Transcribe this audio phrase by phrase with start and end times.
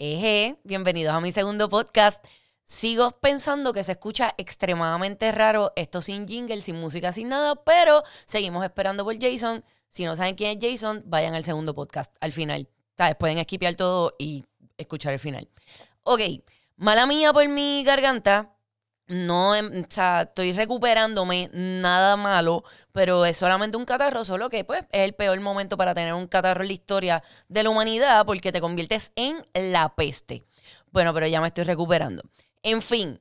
[0.00, 2.24] Eje, bienvenidos a mi segundo podcast.
[2.62, 8.04] Sigo pensando que se escucha extremadamente raro esto sin jingle, sin música, sin nada, pero
[8.24, 9.64] seguimos esperando por Jason.
[9.88, 12.68] Si no saben quién es Jason, vayan al segundo podcast, al final.
[12.96, 13.16] ¿Sabes?
[13.16, 14.44] Pueden esquipear todo y
[14.76, 15.48] escuchar el final.
[16.04, 16.20] Ok,
[16.76, 18.54] mala mía por mi garganta.
[19.08, 22.62] No, em, o sea, estoy recuperándome, nada malo,
[22.92, 26.26] pero es solamente un catarro, solo que pues es el peor momento para tener un
[26.26, 30.44] catarro en la historia de la humanidad porque te conviertes en la peste.
[30.92, 32.22] Bueno, pero ya me estoy recuperando.
[32.62, 33.18] En fin,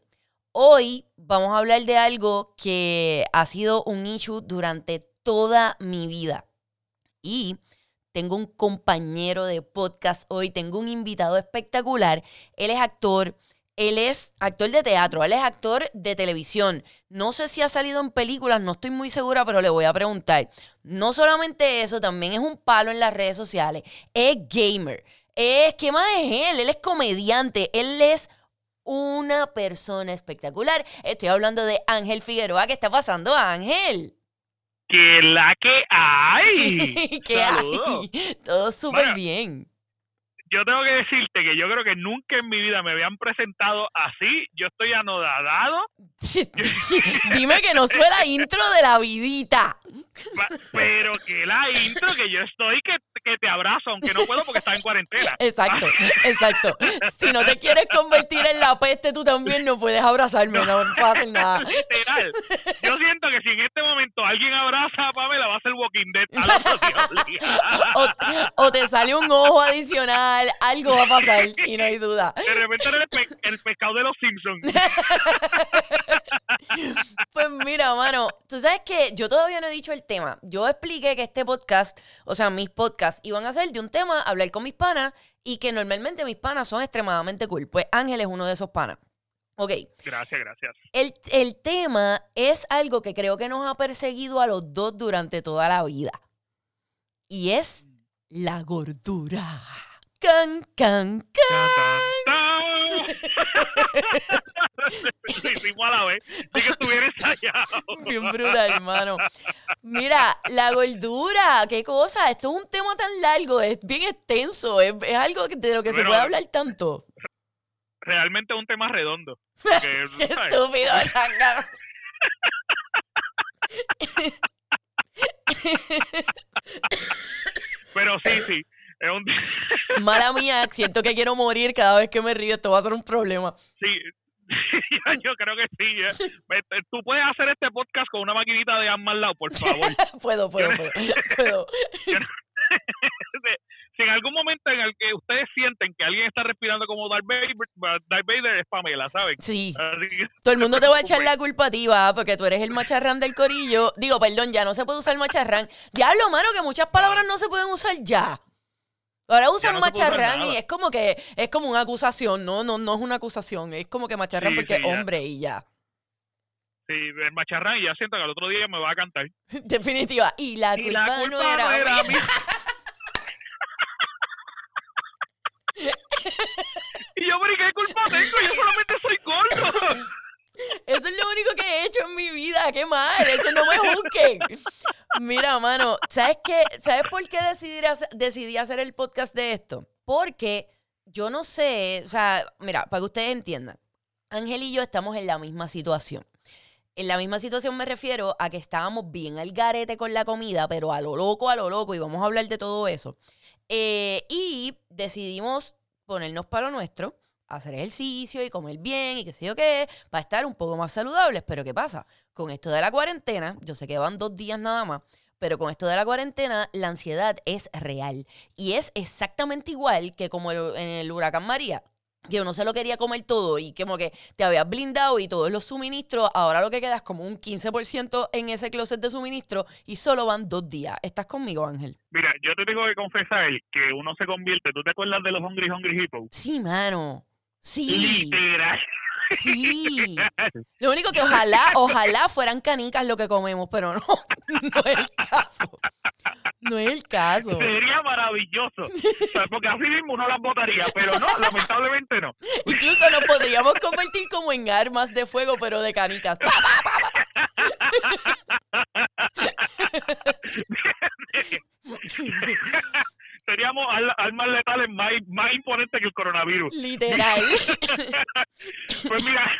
[0.51, 6.45] hoy vamos a hablar de algo que ha sido un issue durante toda mi vida.
[7.21, 7.57] Y
[8.11, 12.23] tengo un compañero de podcast hoy, tengo un invitado espectacular.
[12.57, 13.37] Él es actor,
[13.77, 16.83] él es actor de teatro, él es actor de televisión.
[17.09, 19.93] No sé si ha salido en películas, no estoy muy segura, pero le voy a
[19.93, 20.49] preguntar.
[20.81, 23.83] No solamente eso, también es un palo en las redes sociales.
[24.15, 25.05] Es gamer.
[25.35, 26.59] Es, ¿qué más es él?
[26.59, 28.29] Él es comediante, él es
[28.83, 30.83] una persona espectacular.
[31.03, 32.65] Estoy hablando de Ángel Figueroa.
[32.65, 34.15] ¿Qué está pasando, Ángel?
[34.89, 37.19] Que la que hay.
[37.25, 38.35] ¿Qué hay?
[38.43, 39.67] Todo súper bien
[40.51, 43.87] yo tengo que decirte que yo creo que nunca en mi vida me habían presentado
[43.93, 44.47] así.
[44.53, 45.85] Yo estoy anodadado.
[47.33, 49.77] Dime que no fue la intro de la vidita.
[50.71, 54.59] Pero que la intro, que yo estoy que, que te abrazo, aunque no puedo porque
[54.59, 55.35] estás en cuarentena.
[55.39, 55.87] Exacto,
[56.23, 56.77] exacto.
[57.11, 61.05] Si no te quieres convertir en la peste, tú también no puedes abrazarme, no, no
[61.05, 61.59] hacer nada.
[61.59, 62.31] Literal.
[62.81, 66.11] Yo siento que si en este momento alguien abraza a Pamela, va a ser Walking
[66.13, 66.27] Dead.
[67.95, 72.33] o, o te sale un ojo adicional algo va a pasar, si no hay duda.
[72.35, 74.61] De repente eres el, pescado de los Simpsons.
[77.33, 80.37] pues mira, mano, tú sabes que yo todavía no he dicho el tema.
[80.41, 84.21] Yo expliqué que este podcast, o sea, mis podcasts iban a ser de un tema,
[84.21, 85.13] hablar con mis panas,
[85.43, 87.67] y que normalmente mis panas son extremadamente cool.
[87.67, 88.97] Pues Ángel es uno de esos panas.
[89.55, 89.71] Ok.
[90.03, 90.75] Gracias, gracias.
[90.91, 95.41] El, el tema es algo que creo que nos ha perseguido a los dos durante
[95.41, 96.11] toda la vida.
[97.27, 97.87] Y es
[98.29, 99.43] la gordura.
[100.19, 101.69] Can, can, can.
[105.27, 106.23] Hicimos a la vez.
[106.53, 107.83] que estuviera ensayado.
[108.03, 109.17] Bien brutal, hermano.
[109.83, 112.31] Mira, la gordura, qué cosa.
[112.31, 114.81] Esto es un tema tan largo, es bien extenso.
[114.81, 117.05] Es, algo de lo que se puede hablar tanto.
[118.01, 119.37] Realmente es un tema redondo.
[119.81, 120.93] qué estúpido,
[127.93, 128.63] Pero sí, sí.
[130.01, 132.55] Mala mía, siento que quiero morir cada vez que me río.
[132.55, 133.53] Esto va a ser un problema.
[133.79, 133.87] Sí,
[135.23, 136.01] yo creo que sí.
[136.07, 139.75] Este, tú puedes hacer este podcast con una maquinita de arma al lado, por favor.
[140.21, 140.69] puedo, puedo,
[141.35, 141.67] puedo.
[143.95, 147.25] si en algún momento en el que ustedes sienten que alguien está respirando como Darth
[147.25, 147.55] Vader,
[148.09, 149.35] Darth Vader es Pamela, ¿saben?
[149.39, 149.73] Sí.
[150.43, 152.61] Todo el mundo te va a echar la culpa a ti, va, porque tú eres
[152.61, 153.93] el macharrán del corillo.
[153.97, 155.67] Digo, perdón, ya no se puede usar macharrán.
[155.93, 158.39] Diablo, mano, que muchas palabras no se pueden usar ya.
[159.27, 163.01] Ahora usan macharrán y es como que es como una acusación, no, no, no es
[163.01, 165.65] una acusación, es como que macharrán porque es hombre y ya.
[166.87, 169.27] Sí, el macharrán y ya siento que al otro día me va a cantar.
[169.65, 170.33] Definitiva.
[170.37, 172.21] Y la, culpa, no era, mía.
[177.15, 178.37] y yo, pero ¿qué culpa tengo?
[178.41, 179.73] Yo solamente soy gordo.
[180.85, 182.71] Eso es lo único que he hecho en mi vida.
[182.71, 183.27] Qué mal.
[183.27, 184.39] Eso no me juzguen.
[185.19, 186.63] Mira, mano, ¿sabes qué?
[186.79, 189.87] ¿Sabes por qué decidí hacer, decidí hacer el podcast de esto?
[190.05, 190.69] Porque
[191.05, 193.79] yo no sé, o sea, mira, para que ustedes entiendan,
[194.29, 196.25] Ángel y yo estamos en la misma situación.
[196.95, 200.67] En la misma situación me refiero a que estábamos bien al garete con la comida,
[200.67, 203.17] pero a lo loco, a lo loco, y vamos a hablar de todo eso.
[203.69, 205.75] Eh, y decidimos
[206.05, 207.15] ponernos para lo nuestro
[207.47, 210.91] hacer ejercicio y comer bien y qué sé yo qué, para estar un poco más
[210.91, 211.43] saludables.
[211.43, 212.05] Pero ¿qué pasa?
[212.33, 215.01] Con esto de la cuarentena, yo sé que van dos días nada más,
[215.39, 218.25] pero con esto de la cuarentena, la ansiedad es real.
[218.55, 221.83] Y es exactamente igual que como en el huracán María
[222.29, 225.51] que uno se lo quería comer todo y como que te habías blindado y todos
[225.51, 229.65] los suministros, ahora lo que queda es como un 15% en ese closet de suministro
[229.85, 230.97] y solo van dos días.
[231.01, 231.97] ¿Estás conmigo, Ángel?
[232.11, 235.41] Mira, yo te tengo que confesar que uno se convierte, ¿tú te acuerdas de los
[235.41, 236.27] Hungry Hungry Hippo?
[236.31, 237.25] Sí, mano.
[237.59, 238.29] Sí.
[238.31, 238.79] Literal.
[239.31, 240.15] Sí.
[240.79, 243.99] Lo único que ojalá, ojalá fueran canicas lo que comemos, pero no,
[244.47, 245.79] no es el caso.
[246.61, 247.57] No es el caso.
[247.57, 248.83] Sería maravilloso.
[249.49, 252.35] porque así mismo uno las botaría, pero no, lamentablemente no.
[252.65, 256.37] Incluso nos podríamos convertir como en armas de fuego, pero de canicas.
[263.47, 266.75] Seríamos armas letales más, más imponentes que el coronavirus.
[266.75, 267.39] Literal.
[269.07, 269.51] pues mira,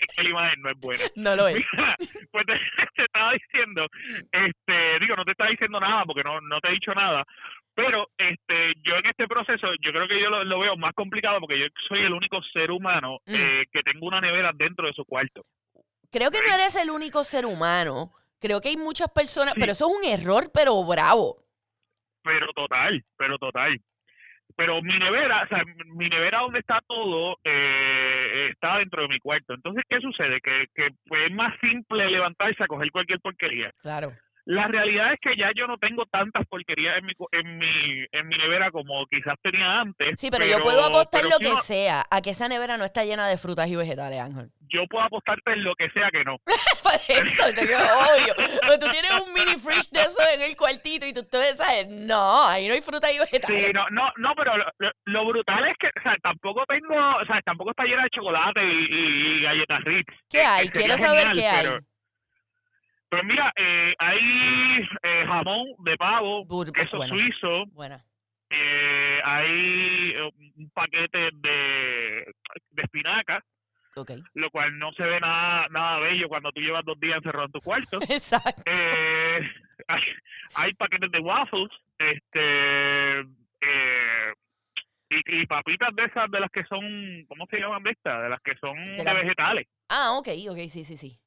[0.00, 1.04] es que la imagen no es buena.
[1.16, 1.56] no lo es.
[1.56, 1.96] Mira,
[2.30, 2.52] pues te,
[2.94, 3.86] te estaba diciendo,
[4.30, 7.24] este, digo, no te estaba diciendo nada porque no, no te he dicho nada,
[7.74, 11.40] pero este, yo en este proceso, yo creo que yo lo, lo veo más complicado
[11.40, 13.34] porque yo soy el único ser humano Mm.
[13.34, 15.42] eh, que tengo una nevera dentro de su cuarto.
[16.12, 18.12] Creo que no eres el único ser humano.
[18.40, 19.60] Creo que hay muchas personas, Sí.
[19.60, 21.36] pero eso es un error, pero bravo.
[22.22, 23.80] Pero total, pero total.
[24.56, 29.18] Pero mi nevera, o sea, mi nevera donde está todo, eh, está dentro de mi
[29.20, 29.54] cuarto.
[29.54, 30.40] Entonces, ¿qué sucede?
[30.40, 33.70] Que, que pues, es más simple levantarse a coger cualquier porquería.
[33.82, 34.12] Claro.
[34.46, 38.28] La realidad es que ya yo no tengo tantas porquerías en mi, en mi, en
[38.28, 40.20] mi nevera como quizás tenía antes.
[40.20, 43.04] Sí, pero, yo puedo apostar lo si que sea a que esa nevera no está
[43.04, 44.50] llena de frutas y vegetales, Ángel.
[44.68, 46.38] Yo puedo apostarte en lo que sea que no.
[46.82, 48.34] Por eso, yo digo, obvio.
[48.36, 51.88] Pero tú tienes un mini fridge de eso en el cuartito y tú, tú sabes,
[51.88, 53.66] no, ahí no hay frutas y vegetales.
[53.66, 54.52] Sí, no, no, no, pero
[55.06, 58.60] lo, brutal es que, o sea, tampoco tengo, o sea, tampoco está llena de chocolate
[58.62, 60.06] y, galletas Ritz.
[60.30, 60.68] ¿Qué que hay?
[60.68, 61.66] Quiero saber genial, qué hay.
[61.66, 61.95] pero-
[63.16, 64.18] Pues mira, eh, hay
[65.02, 68.04] eh, jamón de pavo, Bur- queso suizo, Buena.
[68.50, 72.34] eh, hay eh, un paquete de,
[72.72, 73.42] de espinaca,
[74.34, 77.52] lo cual no se ve nada, nada bello cuando tú llevas dos días encerrado en
[77.52, 77.96] tu cuarto.
[78.10, 78.62] Exacto.
[78.66, 79.40] Eh,
[79.88, 80.02] hay,
[80.54, 84.32] hay paquetes de waffles, este, eh,
[85.08, 88.24] y, y papitas de esas, de las que son, ¿cómo se llaman de estas?
[88.24, 89.66] De las que son De vegetales.
[89.88, 91.18] Ah, ok, ok, sí, sí, sí.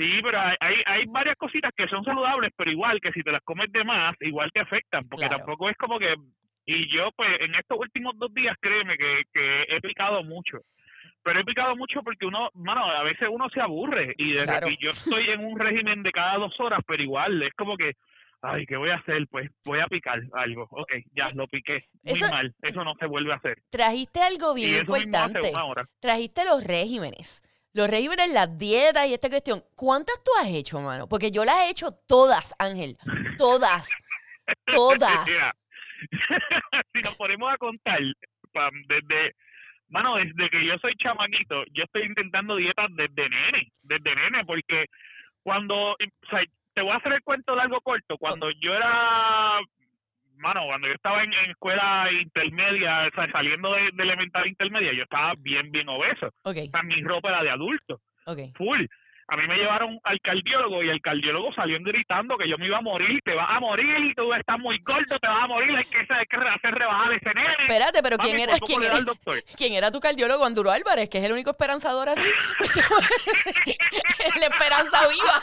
[0.00, 3.30] Sí, pero hay, hay, hay varias cositas que son saludables, pero igual que si te
[3.32, 5.38] las comes de más, igual te afectan, porque Claro.
[5.44, 6.14] tampoco es como que...
[6.64, 10.58] Y yo, pues, en estos últimos dos días, créeme que, que he picado mucho.
[11.22, 14.68] Pero he picado mucho porque uno, mano, a veces uno se aburre y, desde Claro.
[14.68, 17.92] que yo estoy en un régimen de cada dos horas, pero igual es como que,
[18.40, 19.26] ay, ¿qué voy a hacer?
[19.30, 20.66] Pues voy a picar algo.
[20.70, 21.84] Ok, ya, lo piqué.
[22.04, 22.54] Muy Eso- mal.
[22.62, 23.58] Eso no se vuelve a hacer.
[23.70, 25.52] Trajiste algo bien importante.
[26.00, 27.42] Trajiste los regímenes.
[27.72, 29.62] Los regímenes, las dietas y esta cuestión.
[29.76, 31.08] ¿Cuántas tú has hecho, mano?
[31.08, 32.96] Porque yo las he hecho todas, Ángel.
[33.38, 33.88] Todas.
[34.66, 35.26] Todas.
[35.26, 35.54] Mira,
[36.92, 38.00] si nos ponemos a contar,
[38.52, 39.36] pam, desde,
[39.88, 44.86] mano, desde que yo soy chamaquito, yo estoy intentando dietas desde nene, desde nene, porque
[45.42, 45.96] cuando, o
[46.28, 46.42] sea,
[46.74, 49.60] te voy a hacer el cuento largo corto, cuando yo era,
[50.40, 54.92] mano, cuando yo estaba en, en escuela intermedia, o sea, saliendo de, de elemental intermedia,
[54.92, 58.00] yo estaba bien, bien obeso, Ok, o sea, mi ropa era de adulto
[58.56, 58.84] full.
[59.32, 62.78] A mí me llevaron al cardiólogo y el cardiólogo salió gritando que yo me iba
[62.78, 65.84] a morir, te vas a morir, tú estás muy gordo, te vas a morir, hay
[65.84, 67.54] que, hay que hacer rebajar ese nene.
[67.60, 68.98] Espérate, pero ¿quién Mami, era, quién era,
[69.56, 72.24] quién era tu cardiólogo, Anduro Álvarez, que es el único esperanzador así?
[74.40, 75.42] la esperanza viva.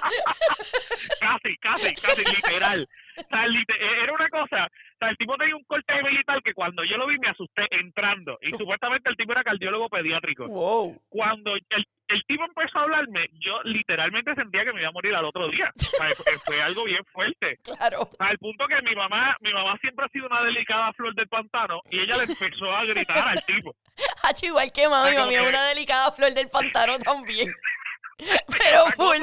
[1.21, 2.88] Casi, casi, casi, literal.
[3.17, 4.67] O sea, lite- e, era una cosa,
[4.97, 7.67] o sea, el tipo tenía un corte militar que cuando yo lo vi me asusté
[7.69, 8.38] entrando.
[8.41, 10.47] Y supuestamente el tipo era cardiólogo pediátrico.
[10.47, 10.99] Wow.
[11.09, 15.13] Cuando el, el tipo empezó a hablarme, yo literalmente sentía que me iba a morir
[15.13, 15.71] al otro día.
[15.75, 17.57] O sea, fue- fue algo bien fuerte.
[17.77, 18.09] Claro.
[18.19, 21.79] al punto que mi mamá mi mamá siempre ha sido una delicada flor del pantano
[21.91, 23.75] y ella le empezó a gritar al tipo
[24.23, 27.53] Hacho, igual que mami, mami es que- una delicada flor del pantano también.
[28.17, 29.17] Pero full.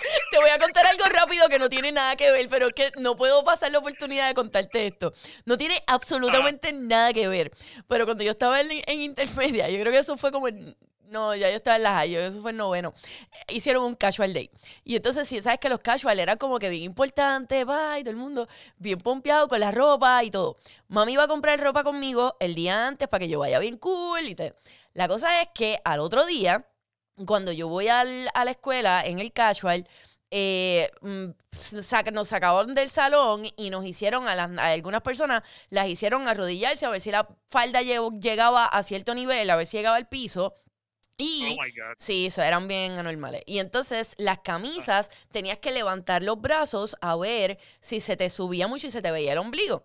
[0.30, 2.92] Te voy a contar algo rápido que no tiene nada que ver, pero es que
[2.98, 5.12] no puedo pasar la oportunidad de contarte esto.
[5.44, 7.52] No tiene absolutamente nada que ver.
[7.88, 10.76] Pero cuando yo estaba en, en intermedia, yo creo que eso fue como en-
[11.10, 12.92] No, ya yo estaba en la high, yo- eso fue en noveno.
[13.48, 14.50] eh, Hicieron un casual day.
[14.84, 18.10] Y entonces, sí, sabes que los casual eran como que bien importantes, va, y todo
[18.10, 20.58] el mundo bien pompeado con la ropa y todo.
[20.88, 24.28] Mami iba a comprar ropa conmigo el día antes para que yo vaya bien cool
[24.28, 24.54] y te...
[24.92, 26.66] La cosa es que al otro día,
[27.26, 29.86] cuando yo voy al- a la escuela en el casual,
[30.30, 31.24] eh, mm,
[32.12, 36.84] nos sacaron del salón y nos hicieron, a, las- a algunas personas las hicieron arrodillarse
[36.86, 40.08] a ver si la falda lle- llegaba a cierto nivel, a ver si llegaba al
[40.08, 40.54] piso.
[41.20, 43.42] Y oh my god Sí, eso eran bien anormales.
[43.46, 48.68] Y entonces las camisas tenías que levantar los brazos a ver si se te subía
[48.68, 49.82] mucho y se te veía el ombligo.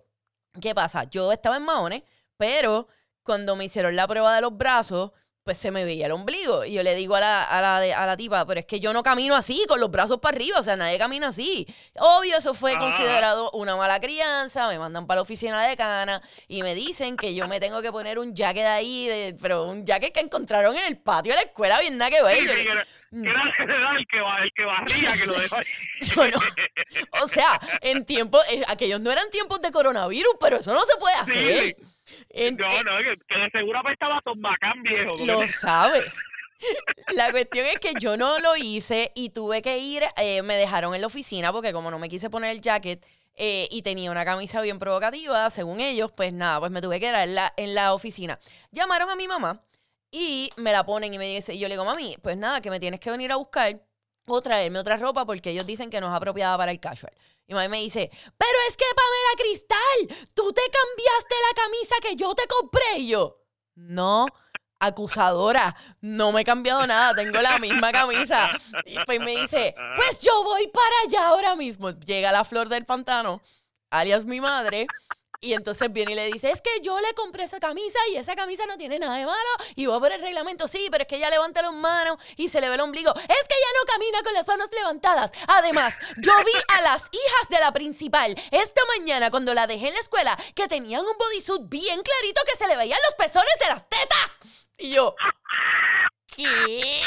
[0.61, 1.05] ¿Qué pasa?
[1.09, 2.03] Yo estaba en maones,
[2.37, 2.87] pero
[3.23, 5.11] cuando me hicieron la prueba de los brazos,
[5.43, 6.63] pues se me veía el ombligo.
[6.63, 8.79] Y yo le digo a la, a la, de- a la tipa, pero es que
[8.79, 11.67] yo no camino así, con los brazos para arriba, o sea, nadie camina así.
[11.95, 12.77] Obvio, eso fue Ah.
[12.79, 17.35] considerado una mala crianza, me mandan para la oficina de cana y me dicen que
[17.35, 20.85] yo me tengo que poner un jacket ahí, de- pero un jacket que encontraron en
[20.85, 22.37] el patio de la escuela, bien nada que ver.
[22.37, 25.65] Sí, sí, que era, que era- el que el que barría que lo dejó ahí.
[26.01, 26.37] Yo no.
[27.21, 30.95] O sea, en tiempos, eh, aquellos no eran tiempos de coronavirus, pero eso no se
[30.97, 31.75] puede hacer.
[32.29, 32.91] En- no no
[33.27, 36.15] que, de seguro apestaba a Tombacán viejo porque- Lo sabes.
[37.13, 40.95] La cuestión es que yo no lo hice y tuve que ir, eh, me dejaron
[40.95, 43.05] en la oficina porque como no me quise poner el jacket,
[43.35, 47.07] eh, y tenía una camisa bien provocativa, según ellos, pues nada, pues me tuve que
[47.07, 48.39] quedar en la, en la oficina.
[48.71, 49.59] Llamaron a mi mamá
[50.11, 52.69] y me la ponen y me dice, y yo le digo, mami, pues nada, que
[52.69, 53.81] me tienes que venir a buscar
[54.27, 57.11] o traerme otra ropa porque ellos dicen que no es apropiada para el casual.
[57.47, 61.61] Y mami me dice, pero es que Pamela Cristal, tú te cambiaste la
[62.01, 62.97] que yo te compré.
[62.97, 63.43] Y yo,
[63.75, 64.27] no,
[64.79, 68.49] acusadora, no me he cambiado nada, tengo la misma camisa.
[68.85, 71.91] Y pues me dice, pues yo voy para allá ahora mismo.
[71.91, 73.41] Llega la flor del pantano,
[73.89, 74.87] alias mi madre,
[75.43, 78.33] y entonces viene y le dice, es que yo le compré esa camisa y esa
[78.35, 79.49] camisa no tiene nada de malo.
[79.75, 82.61] Y voy por el reglamento, sí, pero es que ella levanta las manos y se
[82.61, 83.13] le ve el ombligo.
[83.13, 85.31] Es que ella no camina con las manos levantadas.
[85.47, 89.95] Además, yo vi a las hijas de la principal esta mañana cuando la dejé en
[89.95, 93.65] la escuela que tenían un bodysuit bien clarito que se le veían los pezones de
[93.65, 94.39] las tetas.
[94.77, 95.13] Y yo,
[96.27, 97.01] ¿qué?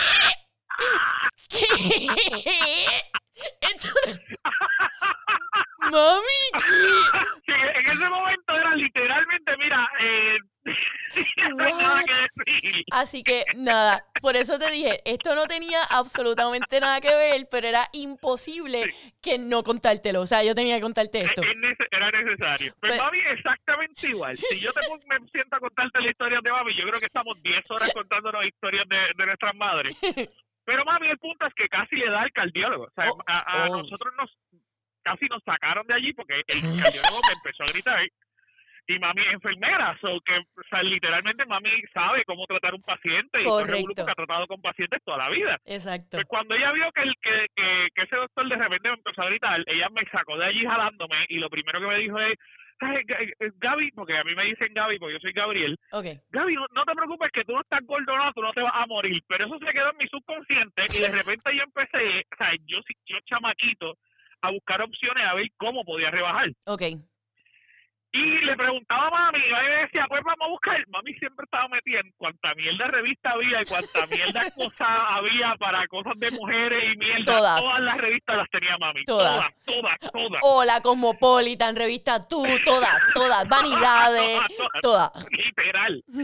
[1.48, 1.66] ¿Qué?
[3.60, 4.22] Entonces,
[5.78, 6.42] mami.
[7.46, 10.38] Sí, en ese momento era literalmente, mira, eh,
[11.56, 12.12] nada que
[12.52, 12.84] decir.
[12.90, 17.68] Así que nada, por eso te dije, esto no tenía absolutamente nada que ver, pero
[17.68, 20.22] era imposible que no contártelo.
[20.22, 21.40] O sea, yo tenía que contarte esto.
[21.42, 22.74] Es nece- Era necesario.
[22.80, 24.36] Pero Pues- mami, exactamente igual.
[24.36, 27.40] Si yo te me siento a contarte la historia de mami, yo creo que estamos
[27.42, 29.96] 10 horas contándonos historias de, de nuestras madres.
[30.66, 32.84] Pero mami, el punto es que casi le da al cardiólogo.
[32.84, 33.78] O sea, Oh, a, a oh.
[33.82, 34.30] nosotros nos
[35.02, 38.00] casi nos sacaron de allí porque el cardiólogo me empezó a gritar
[38.88, 43.40] y mami es enfermera, so que o sea, literalmente mami sabe cómo tratar un paciente
[43.40, 43.84] y corre un Correcto.
[43.86, 45.58] grupo que ha tratado con pacientes toda la vida.
[45.64, 46.18] Exacto.
[46.18, 49.22] Pues cuando ella vio que, el, que, que, que ese doctor de repente me empezó
[49.22, 52.26] a gritar, ella me sacó de allí jalándome y lo primero que me dijo es,
[52.28, 52.38] "Ay, G- eh,
[52.78, 56.06] Gaby, porque a mí me dicen Gaby porque yo soy Gabriel, Ok.
[56.30, 58.86] Gaby, no, te preocupes que tú no estás gordo, no, tú no te vas a
[58.86, 62.52] morir, pero eso se quedó en mi subconsciente y de repente yo empecé, o sea,
[62.66, 63.96] yo, yo chamaquito,
[64.42, 66.50] a buscar opciones a ver cómo podía rebajar.
[66.66, 66.82] Ok.
[68.16, 70.88] Y le preguntaba a mami, y mami me decía, pues vamos a buscar.
[70.88, 75.54] Mami siempre estaba metida en cuanta mierda revista había y cuanta mierda de cosas había
[75.58, 77.24] para cosas de mujeres y mierda.
[77.58, 77.80] Todas.
[77.80, 79.04] las revistas las tenía mami.
[79.04, 79.52] Todas.
[79.66, 80.40] Todas, todas, todas.
[80.42, 85.30] Hola, Cosmopolitan, revista Tú, todas, todas, vanidades, Todas, todas.
[85.30, 86.02] Literal.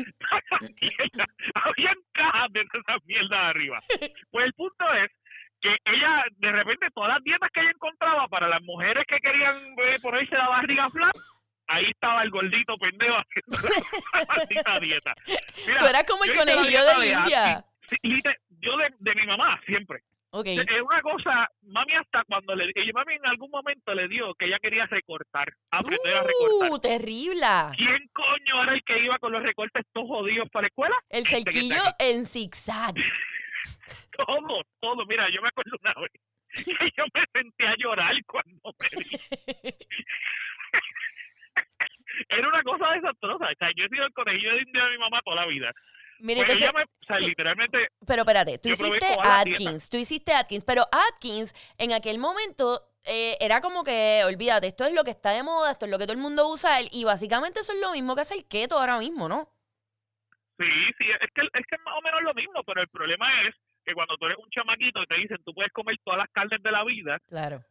[1.54, 3.78] Habían cajas de esas mierdas arriba.
[4.30, 5.10] Pues el punto es
[5.60, 9.56] que ella, de repente, todas las dietas que ella encontraba para las mujeres que querían
[9.86, 11.14] eh, ponerse la barriga flat,
[11.72, 15.14] ahí estaba el gordito pendejo haciendo la dieta.
[15.66, 17.64] Mira, Tú eras como el conejillo de de India.
[17.88, 17.96] Sí,
[18.60, 20.00] yo de, de mi mamá, siempre.
[20.34, 20.46] Ok.
[20.46, 22.72] Es una cosa, mami hasta cuando le...
[22.94, 26.70] Mami en algún momento le dio que ella quería recortar, aprender a recortar.
[26.70, 27.46] Uh, terrible.
[27.76, 30.96] ¿Quién coño era el que iba con los recortes todos jodidos para la escuela?
[31.10, 32.94] El Este cerquillo en zigzag.
[34.16, 35.06] Todo, todo.
[35.06, 36.10] Mira, yo me acuerdo una vez
[36.64, 39.70] que yo me senté a llorar cuando me vi.
[42.28, 43.44] Era una cosa desastrosa.
[43.44, 45.72] O sea, yo he sido el conejillo de India de mi mamá toda la vida.
[46.20, 50.64] Mira, Pues entonces, me, o sea, literalmente, pero espérate, tú hiciste Atkins, tú hiciste Atkins,
[50.64, 55.30] pero Atkins en aquel momento eh, era como que, olvídate, esto es lo que está
[55.30, 57.90] de moda, esto es lo que todo el mundo usa, y básicamente eso es lo
[57.90, 59.48] mismo que hace el keto ahora mismo, ¿no?
[60.58, 63.26] sí, sí, es que, es que es más o menos lo mismo, pero el problema
[63.48, 63.54] es
[63.84, 66.62] que cuando tú eres un chamaquito y te dicen tú puedes comer todas las carnes
[66.62, 67.64] de la vida, Claro.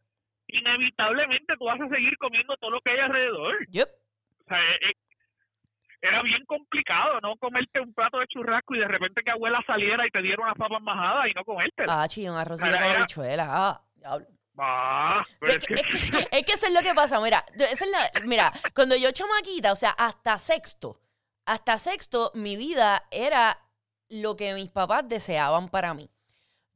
[0.48, 3.66] inevitablemente tú vas a seguir comiendo todo lo que hay alrededor.
[3.70, 3.88] Yup.
[4.44, 4.94] O sea, eh, eh,
[6.00, 10.06] era bien complicado no comerte un plato de churrasco y de repente que abuela saliera
[10.06, 12.02] y te diera unas papas majadas y no comértela.
[12.02, 13.48] Ah, chi, un arrocito con habichuelas.
[13.50, 14.26] Ah, diablo.
[14.58, 17.84] Ah, pero Es que, es que- es que eso es lo que pasa, mira, eso
[17.84, 21.00] es la- mira, cuando yo chamaquita, o sea, hasta sexto,
[21.46, 23.56] hasta sexto, mi vida era
[24.10, 26.10] lo que mis papás deseaban para mí.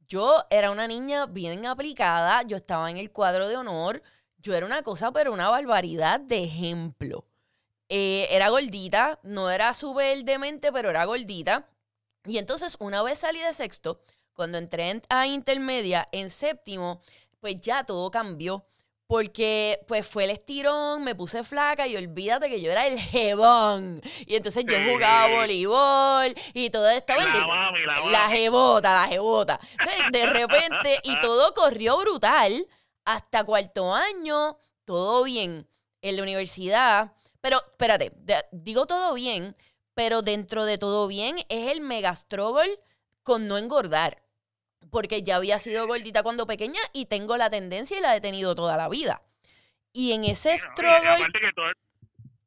[0.07, 4.01] Yo era una niña bien aplicada, yo estaba en el cuadro de honor,
[4.37, 7.25] yo era una cosa, pero una barbaridad de ejemplo.
[7.89, 11.67] Eh, era gordita, no era súper demente, pero era gordita.
[12.25, 14.01] Y entonces, una vez salí de sexto,
[14.33, 16.99] cuando entré en- a intermedia, en séptimo,
[17.39, 18.65] pues ya todo cambió.
[19.09, 24.01] Porque pues fue el estirón, me puse flaca y olvídate que yo era el jebón.
[24.25, 28.11] Y entonces yo jugaba voleibol y todo estaba la mami, la mami.
[28.11, 29.59] la jebota, la jebota.
[29.79, 32.67] Entonces, De repente, y todo corrió brutal
[33.05, 35.69] hasta cuarto año, todo bien.
[36.01, 37.13] En la universidad,
[37.47, 39.55] pero espérate, de- digo todo bien,
[39.93, 42.77] pero dentro de todo bien es el mega struggle
[43.23, 44.21] con no engordar.
[44.91, 48.53] Porque ya había sido gordita cuando pequeña y tengo la tendencia y la he tenido
[48.53, 49.21] toda la vida.
[49.93, 51.65] Y en ese No, y struggle, aparte que todo,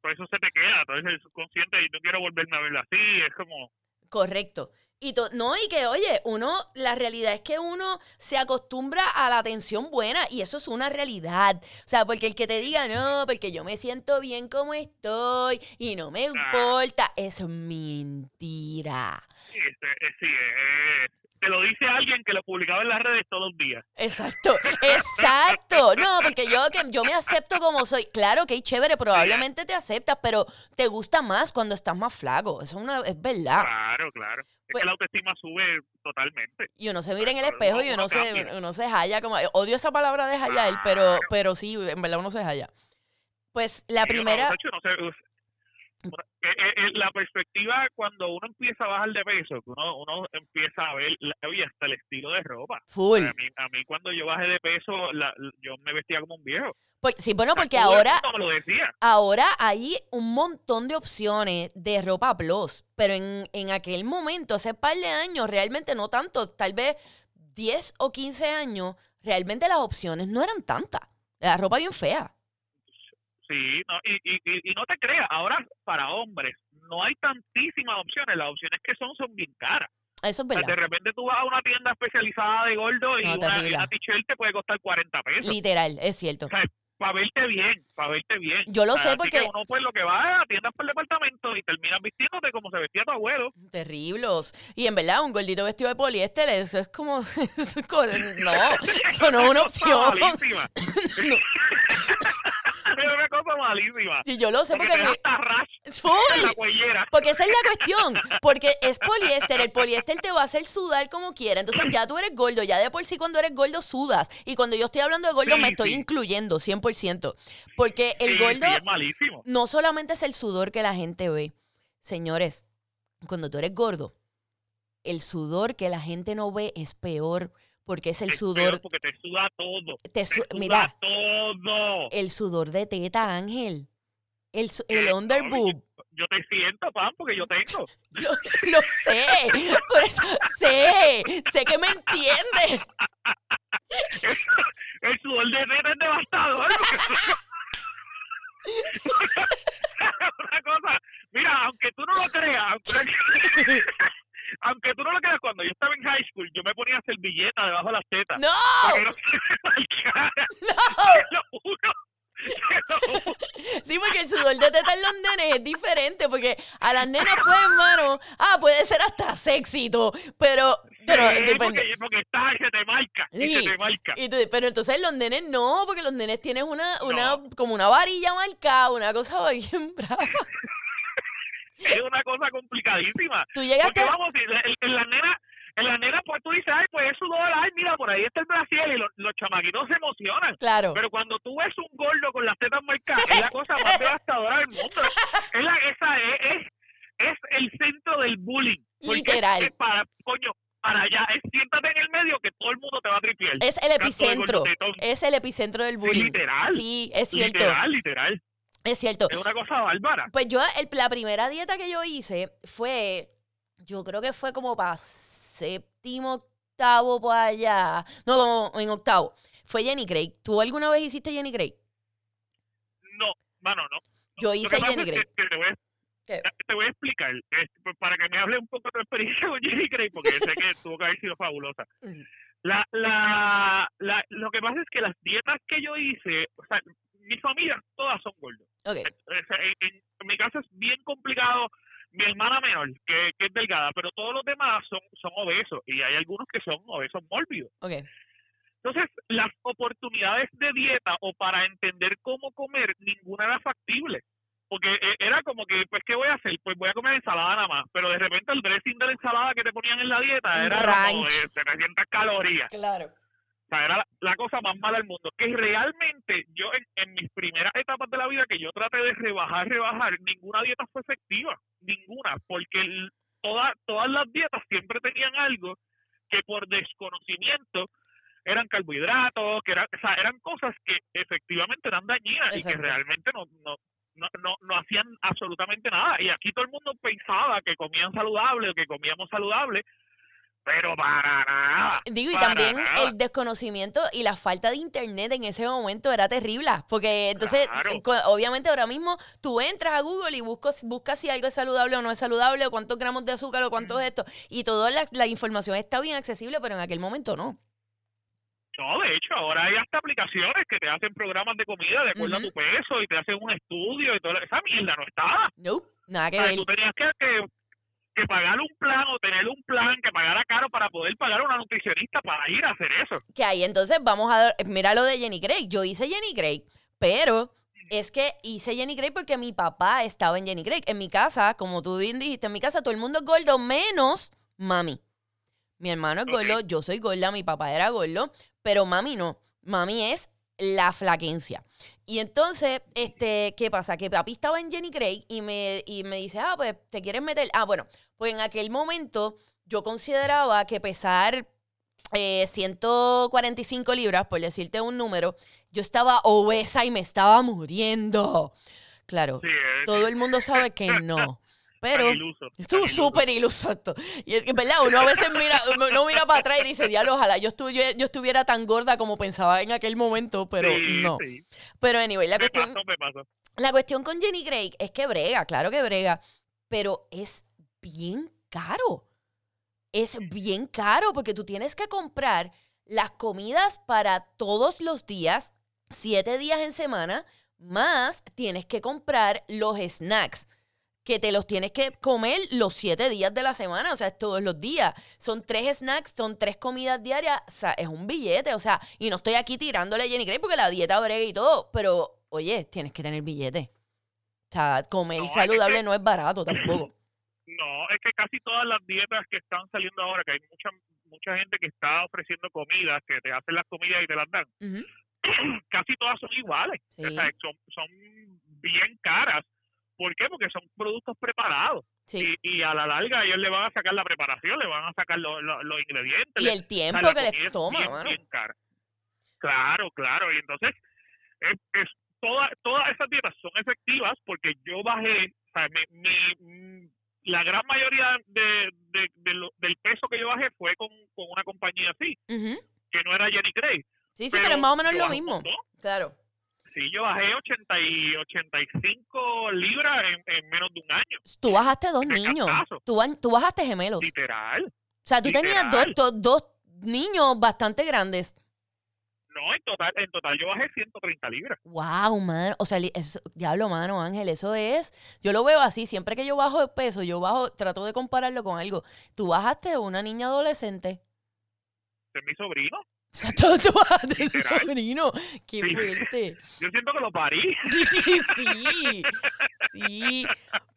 [0.03, 2.79] todo eso se te queda, todo eso es subconsciente y no quiero volverme a verlo
[2.79, 3.71] así, es como...
[4.07, 4.69] correcto.
[5.03, 9.31] Y to- no, y que, oye, uno, la realidad es que uno se acostumbra a
[9.31, 11.55] la atención buena y eso es una realidad.
[11.59, 15.59] O sea, porque el que te diga, no, porque yo me siento bien como estoy
[15.79, 19.19] y no me importa, eso es mentira.
[19.51, 21.07] Sí, este, eh, sí, eh,
[21.39, 23.83] te lo dice alguien que lo publicaba en las redes todos los días.
[23.95, 25.95] Exacto, exacto.
[25.95, 28.05] No, porque yo que yo me acepto como soy.
[28.13, 32.61] Claro que es chévere, probablemente te aceptas, pero te gusta más cuando estás más flaco.
[32.61, 33.63] Eso es, una, es verdad.
[33.63, 34.43] Claro, claro.
[34.71, 36.69] Es Pues- que la autoestima sube totalmente.
[36.77, 39.35] Y uno se mira en el espejo y uno uno se, uno se halla como.
[39.53, 41.19] Odio esa palabra de hallar, pero, Claro.
[41.29, 42.69] pero sí, en verdad uno se halla.
[43.51, 44.47] Pues la primera.
[44.53, 44.69] hecho,
[46.93, 51.15] la perspectiva cuando uno empieza a bajar de peso, que uno, uno empieza a ver,
[51.19, 52.81] la- oye, hasta el estilo de ropa.
[52.87, 53.19] Full.
[53.19, 56.43] A mí, a mí cuando yo bajé de peso, la- yo me vestía como un
[56.43, 56.75] viejo.
[56.99, 58.93] Pues, sí, bueno, porque ahora, mundo me lo decía.
[58.99, 64.73] ahora hay un montón de opciones de ropa plus, pero en, en aquel momento, hace
[64.75, 66.95] par de años, realmente no tanto, tal vez
[67.33, 71.01] 10 o 15 años, realmente las opciones no eran tantas.
[71.39, 72.31] La ropa bien fea.
[73.51, 76.55] Sí, no, y, y, y, y no te creas, ahora para hombres
[76.89, 79.89] no hay tantísimas opciones, las opciones que son son bien caras.
[80.23, 80.83] Eso es O sea, de verdad.
[80.83, 83.77] repente tú vas a una tienda especializada de gordo y No, una, y terrible.
[83.77, 85.47] una t-shirt te puede costar 40 pesos.
[85.53, 86.45] Literal, es cierto.
[86.45, 86.63] O sea,
[86.99, 88.63] para verte bien, para verte bien.
[88.67, 90.85] Yo lo O sea, sé porque- que uno pues lo que va a tiendas por
[90.85, 93.51] departamento y terminas vistiéndote como se vestía tu abuelo.
[93.71, 94.53] Terribles.
[94.75, 97.19] Y en verdad, un gordito vestido de poliéster, eso es como.
[97.57, 98.03] eso es como-
[98.37, 98.51] no,
[99.09, 100.19] eso no es una opción.
[101.23, 101.35] No.
[103.51, 104.21] Cosa malísima.
[104.25, 105.07] Sí, yo lo sé Porque porque.
[105.85, 106.41] me- ¡Full!
[106.43, 107.07] la cuellera.
[107.11, 108.13] Porque esa es la cuestión.
[108.41, 109.61] Porque es poliéster.
[109.61, 111.59] El poliéster te va a hacer sudar como quiera.
[111.61, 112.63] Entonces ya tú eres gordo.
[112.63, 114.29] Ya de por sí cuando eres gordo sudas.
[114.45, 115.95] Y cuando yo estoy hablando de gordo Sí, me estoy sí.
[115.95, 117.35] incluyendo 100%.
[117.75, 119.41] Porque el Sí, gordo es malísimo.
[119.45, 121.53] no solamente es el sudor que la gente ve.
[121.99, 122.63] Señores,
[123.27, 124.15] cuando tú eres gordo,
[125.03, 127.51] el sudor que la gente no ve es peor.
[127.85, 128.79] Porque es el Es sudor.
[128.81, 129.97] porque te suda todo.
[130.03, 132.09] Te Te su- suda mira, todo.
[132.11, 133.87] el sudor de teta, Ángel.
[134.53, 135.21] El, Eh, el no.
[136.13, 137.87] Yo te siento, pan, porque yo tengo.
[138.11, 138.29] Lo,
[138.71, 139.25] lo sé.
[139.89, 140.21] Por eso
[140.59, 141.23] sé.
[141.51, 142.85] Sé que me entiendes.
[145.01, 146.67] El sudor de neta es devastador.
[150.39, 150.99] Una cosa,
[151.31, 152.93] mira, aunque tú no lo creas, aunque,
[154.61, 157.65] aunque tú no lo creas, cuando yo estaba en high school, yo me ponía servilleta
[157.65, 158.39] debajo de las tetas.
[158.39, 158.47] ¡No!
[159.63, 159.85] Para que
[161.31, 161.91] no se juro.
[163.85, 166.27] Sí, porque el sudor de teta en los nenes es diferente.
[166.27, 169.35] Porque a las nenas, pues, hermano, ah, puede ser hasta
[169.91, 171.57] todo, Pero, pero Sí, depende.
[171.59, 173.27] porque, porque está y se te marca.
[173.31, 174.13] Y se te marca.
[174.17, 177.49] Y tú- pero entonces los nenes no, porque los nenes tienen una, una, No.
[177.55, 180.17] como una varilla marcada, una cosa bien brava.
[181.85, 183.45] Es una cosa complicadísima.
[183.53, 184.01] Tú llegaste.
[184.01, 185.37] Porque vamos, en, la nena,
[185.75, 188.41] en la nena, pues tú dices, ay, pues es sudor, ay, mira, por ahí está
[188.41, 190.55] el brasier y los, los chamaquitos se emocionan.
[190.57, 190.93] Claro.
[190.93, 194.57] Pero cuando tú ves un gordo con las tetas marcadas, es la cosa más devastadora
[194.59, 195.01] del mundo.
[195.53, 196.67] Es la, esa es, es,
[197.19, 198.81] es el centro del bullying.
[199.01, 199.63] Literal.
[199.63, 203.09] Es para, coño, para allá, es siéntate en el medio que todo el mundo te
[203.09, 203.53] va a tripear.
[203.61, 204.63] Es el epicentro.
[204.99, 206.25] Es el epicentro del bullying.
[206.25, 206.71] Literal.
[206.71, 207.59] Sí, es cierto.
[207.59, 208.41] Literal, literal.
[208.83, 209.27] Es cierto.
[209.29, 210.27] Es una cosa bárbara.
[210.31, 213.29] Pues yo, el- la primera dieta que yo hice fue,
[213.77, 218.03] yo creo que fue como para séptimo, octavo, por allá.
[218.25, 218.37] No,
[218.73, 219.33] no, en octavo.
[219.65, 220.31] Fue Jenny Craig.
[220.43, 221.73] ¿Tú alguna vez hiciste Jenny Craig?
[223.17, 223.99] No, mano, no.
[224.37, 225.27] Yo hice Jenny que- Craig.
[225.35, 225.75] que te voy a
[226.65, 229.49] te voy a explicar, este, pues, para que me hable un poco de tu experiencia
[229.49, 231.85] con Jenny Craig, porque sé que tuvo que haber sido fabulosa.
[232.63, 236.79] La, la, la, lo que pasa es que las dietas que yo hice, o sea,
[237.21, 238.67] mi familia todas son gordos.
[238.85, 241.69] Ok, O sea, en, mi caso es bien complicado.
[242.13, 246.01] Mi hermana menor, que, que es delgada, pero todos los demás son, son obesos y
[246.01, 247.71] hay algunos que son obesos mórbidos.
[248.83, 254.21] Entonces, las oportunidades de dieta o para entender cómo comer, ninguna era factible.
[254.67, 256.53] Porque eh, era como que, pues, ¿qué voy a hacer?
[256.63, 257.85] Pues voy a comer ensalada nada más.
[257.91, 260.77] Pero de repente el dressing de la ensalada que te ponían en la dieta era
[260.77, 261.31] como de ranch.
[261.53, 262.69] 700 calorías.
[262.69, 263.05] Claro.
[263.71, 265.31] Sea, era la, la cosa más mala del mundo.
[265.37, 269.13] Que realmente yo en, en mis primeras etapas de la vida que yo traté de
[269.13, 271.57] rebajar, rebajar, ninguna dieta fue efectiva.
[271.79, 272.35] Ninguna.
[272.47, 273.09] Porque el-
[273.41, 275.75] toda, todas las dietas siempre tenían algo
[276.29, 277.87] que por desconocimiento
[278.43, 283.31] eran carbohidratos, que eran, o sea, eran cosas que efectivamente eran dañinas y que realmente
[283.33, 283.75] no, no,
[284.15, 286.21] no, no, no hacían absolutamente nada.
[286.21, 289.83] Y aquí todo el mundo pensaba que comían saludable o que comíamos saludable,
[290.63, 292.01] Pero para nada.
[292.05, 293.03] Digo, y también nada.
[293.09, 296.69] el desconocimiento y la falta de internet en ese momento era terrible.
[296.87, 297.99] Porque entonces, Claro.
[298.31, 302.01] obviamente ahora mismo tú entras a Google y buscas, buscas si algo es saludable o
[302.03, 304.23] no es saludable, o cuántos gramos de azúcar o cuántos de esto.
[304.49, 307.57] Y toda la, la información está bien accesible, pero en aquel momento no.
[308.77, 312.37] No, de hecho, ahora hay hasta aplicaciones que te hacen programas de comida de acuerdo
[312.37, 314.37] a tu peso y te hacen un estudio y todo.
[314.41, 315.49] Esa mierda no estaba.
[315.57, 316.55] Nope, nada que O sea, ver.
[316.55, 317.45] tú tenías que, que,
[318.15, 321.43] que pagar un plan o tener un plan que pagara caro para poder pagar a
[321.43, 323.21] una nutricionista para ir a hacer eso.
[323.33, 325.67] Que ahí entonces vamos a mira lo de Jenny Craig.
[325.67, 326.63] Yo hice Jenny Craig,
[326.99, 327.51] pero
[327.89, 330.83] es que hice Jenny Craig porque mi papá estaba en Jenny Craig.
[330.87, 333.57] En mi casa, como tú bien dijiste, en mi casa todo el mundo es gordo,
[333.57, 334.99] menos mami.
[335.77, 339.39] Mi hermano es gordo, yo soy gorda, mi papá era gordo, pero mami no.
[339.63, 341.63] Mami es la flaquencia.
[342.05, 343.95] Y entonces, este, ¿qué pasa?
[343.97, 347.21] Que papi estaba en Jenny Craig y me, y me dice, ah, pues, ¿te quieres
[347.21, 347.49] meter?
[347.53, 347.85] Ah, bueno,
[348.17, 349.35] pues en aquel momento
[349.65, 351.47] yo consideraba que pesar
[352.13, 355.35] eh, 145 libras, por decirte un número,
[355.71, 358.51] yo estaba obesa y me estaba muriendo.
[359.05, 359.49] Claro, Sí,
[359.85, 361.39] todo el mundo sabe que no.
[361.81, 363.95] Pero iluso, estuvo súper iluso esto.
[364.23, 364.75] Y es que, ¿verdad?
[364.85, 368.05] Uno a veces mira, uno mira para atrás y dice, diablo, ojalá yo estuviera, yo
[368.05, 371.17] estuviera tan gorda como pensaba en aquel momento, pero Sí, no.
[371.19, 371.43] sí.
[371.79, 375.71] Pero anyway, la Me cuestión, me la cuestión con Jenny Craig es que brega, claro
[375.71, 376.21] que brega,
[376.67, 377.45] pero es
[377.81, 379.07] bien caro.
[379.91, 382.51] Es bien caro porque tú tienes que comprar
[382.85, 385.51] las comidas para todos los días,
[385.89, 387.25] siete días en semana,
[387.57, 390.47] más tienes que comprar los snacks
[391.03, 394.17] que te los tienes que comer los siete días de la semana, o sea, es
[394.17, 394.93] todos los días.
[395.17, 399.09] Son tres snacks, son tres comidas diarias, o sea, es un billete, o sea, y
[399.09, 402.65] no estoy aquí tirándole a Jenny Craig porque la dieta brega y todo, pero oye,
[402.65, 403.71] tienes que tener billete.
[404.49, 406.95] O sea, comer No, es saludable que- no es barato tampoco.
[407.47, 410.69] No, es que casi todas las dietas que están saliendo ahora, que hay mucha
[411.05, 414.45] mucha gente que está ofreciendo comidas, que te hacen las comidas y te las dan,
[415.69, 416.79] casi todas son iguales.
[416.89, 417.05] Sí.
[417.05, 417.85] O sea, son, son
[418.61, 419.43] bien caras.
[420.01, 420.25] ¿Por qué?
[420.29, 421.85] Porque son productos preparados.
[422.07, 422.35] Sí.
[422.41, 424.93] Y, y a la larga ellos le van a sacar la preparación, le van a
[424.93, 426.43] sacar lo- lo- los ingredientes.
[426.43, 428.27] Y el o sea, tiempo que les es toma, bien, bien.
[429.37, 430.33] Claro, claro.
[430.33, 430.75] Y entonces,
[431.41, 436.89] es, es toda, todas esas dietas son efectivas porque yo bajé, o sea, mi, mi-
[437.25, 441.27] la gran mayoría de, de- de lo- del peso que yo bajé fue con, con
[441.29, 442.17] una compañía así,
[442.91, 443.85] que no era Jenny Craig.
[444.13, 445.41] Sí, sí, pero, es más o menos lo mismo.
[445.79, 446.13] Claro.
[446.73, 451.91] Sí, yo bajé 80 y 85 libras en, en menos de un año, Tú bajaste
[451.91, 452.47] dos niños.
[452.85, 454.01] Tú, tú bajaste gemelos.
[454.01, 454.63] literal.
[454.65, 454.71] O
[455.03, 456.43] sea, tú tenías dos, dos, dos
[456.81, 458.35] niños bastante grandes.
[459.33, 461.59] No, en total, en total yo bajé 130 libras.
[461.63, 462.55] Wow, mano.
[462.59, 464.91] O sea, eso- diablo, mano, Ángel, eso es.
[465.23, 465.85] Yo lo veo así.
[465.85, 468.83] Siempre que yo bajo de peso, yo bajo, trato de compararlo con algo.
[469.15, 471.01] Tú bajaste una niña adolescente.
[472.13, 472.77] Es mi sobrino.
[473.13, 473.31] O sea,
[474.07, 474.59] de Literal.
[474.65, 475.11] sobrino.
[475.45, 475.73] Qué Sí.
[475.73, 476.37] fuerte.
[476.59, 477.41] Yo siento que lo parí.
[478.35, 479.03] sí.
[479.73, 480.25] Sí.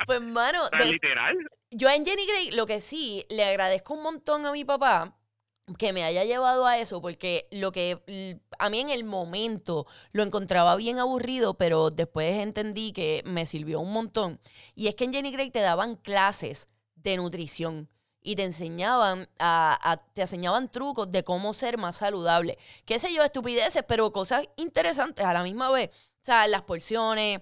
[0.06, 1.36] Pues, mano, de- literal.
[1.70, 5.16] yo en Jenny Gray lo que sí le agradezco un montón a mi papá
[5.78, 10.22] que me haya llevado a eso, porque lo que a mí en el momento lo
[10.22, 14.40] encontraba bien aburrido, pero después entendí que me sirvió un montón.
[14.74, 17.88] Y es que en Jenny Gray te daban clases de nutrición
[18.24, 22.58] y te enseñaban a, a- te enseñaban trucos de cómo ser más saludable.
[22.86, 25.90] Qué sé yo, estupideces, pero cosas interesantes a la misma vez.
[26.22, 27.40] O sea, las porciones,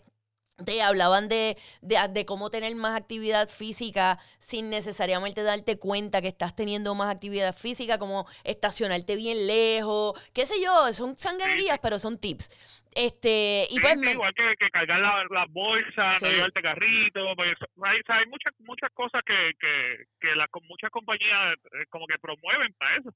[0.65, 6.29] te hablaban de, de, de cómo tener más actividad física sin necesariamente darte cuenta que
[6.29, 11.99] estás teniendo más actividad física, como estacionarte bien lejos, qué sé yo, son sanganerías, pero
[11.99, 12.51] son tips.
[12.95, 16.25] Este, y Sí, pues sí, me- igual que, que cargar la- las bolsas, Sí.
[16.27, 17.53] no llevarte carrito, pues,
[17.85, 22.73] hay, hay muchas muchas cosas que, que, que las muchas compañías eh, como que promueven
[22.75, 23.11] para eso.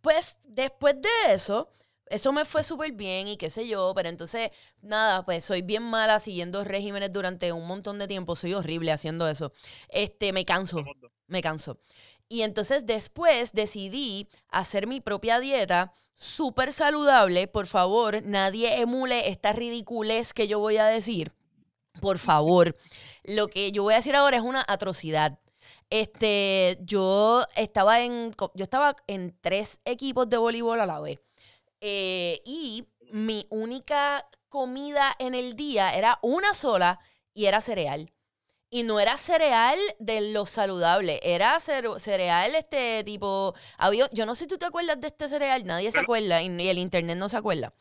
[0.00, 1.68] Pues después de eso,
[2.06, 5.82] eso me fue súper bien y qué sé yo, pero entonces, nada, pues soy bien
[5.82, 9.52] mala siguiendo regímenes durante un montón de tiempo, soy horrible haciendo eso.
[9.88, 10.84] Este, me canso,
[11.26, 11.78] me canso.
[12.28, 17.46] Y entonces después decidí hacer mi propia dieta súper saludable.
[17.46, 21.32] Por favor, nadie emule esta ridiculez que yo voy a decir.
[22.00, 22.76] Por favor.
[23.24, 25.38] Lo que yo voy a decir ahora es una atrocidad.
[25.90, 31.20] Este, yo estaba en, yo estaba en tres equipos de voleibol a la vez.
[31.80, 36.98] Eh, y mi única comida en el día era una sola
[37.32, 38.12] y era cereal.
[38.70, 44.34] Y no era cereal de lo saludable, era cere- cereal este tipo, había, yo no
[44.34, 47.30] sé si tú te acuerdas de este cereal, nadie se acuerda y el internet no
[47.30, 47.72] se acuerda,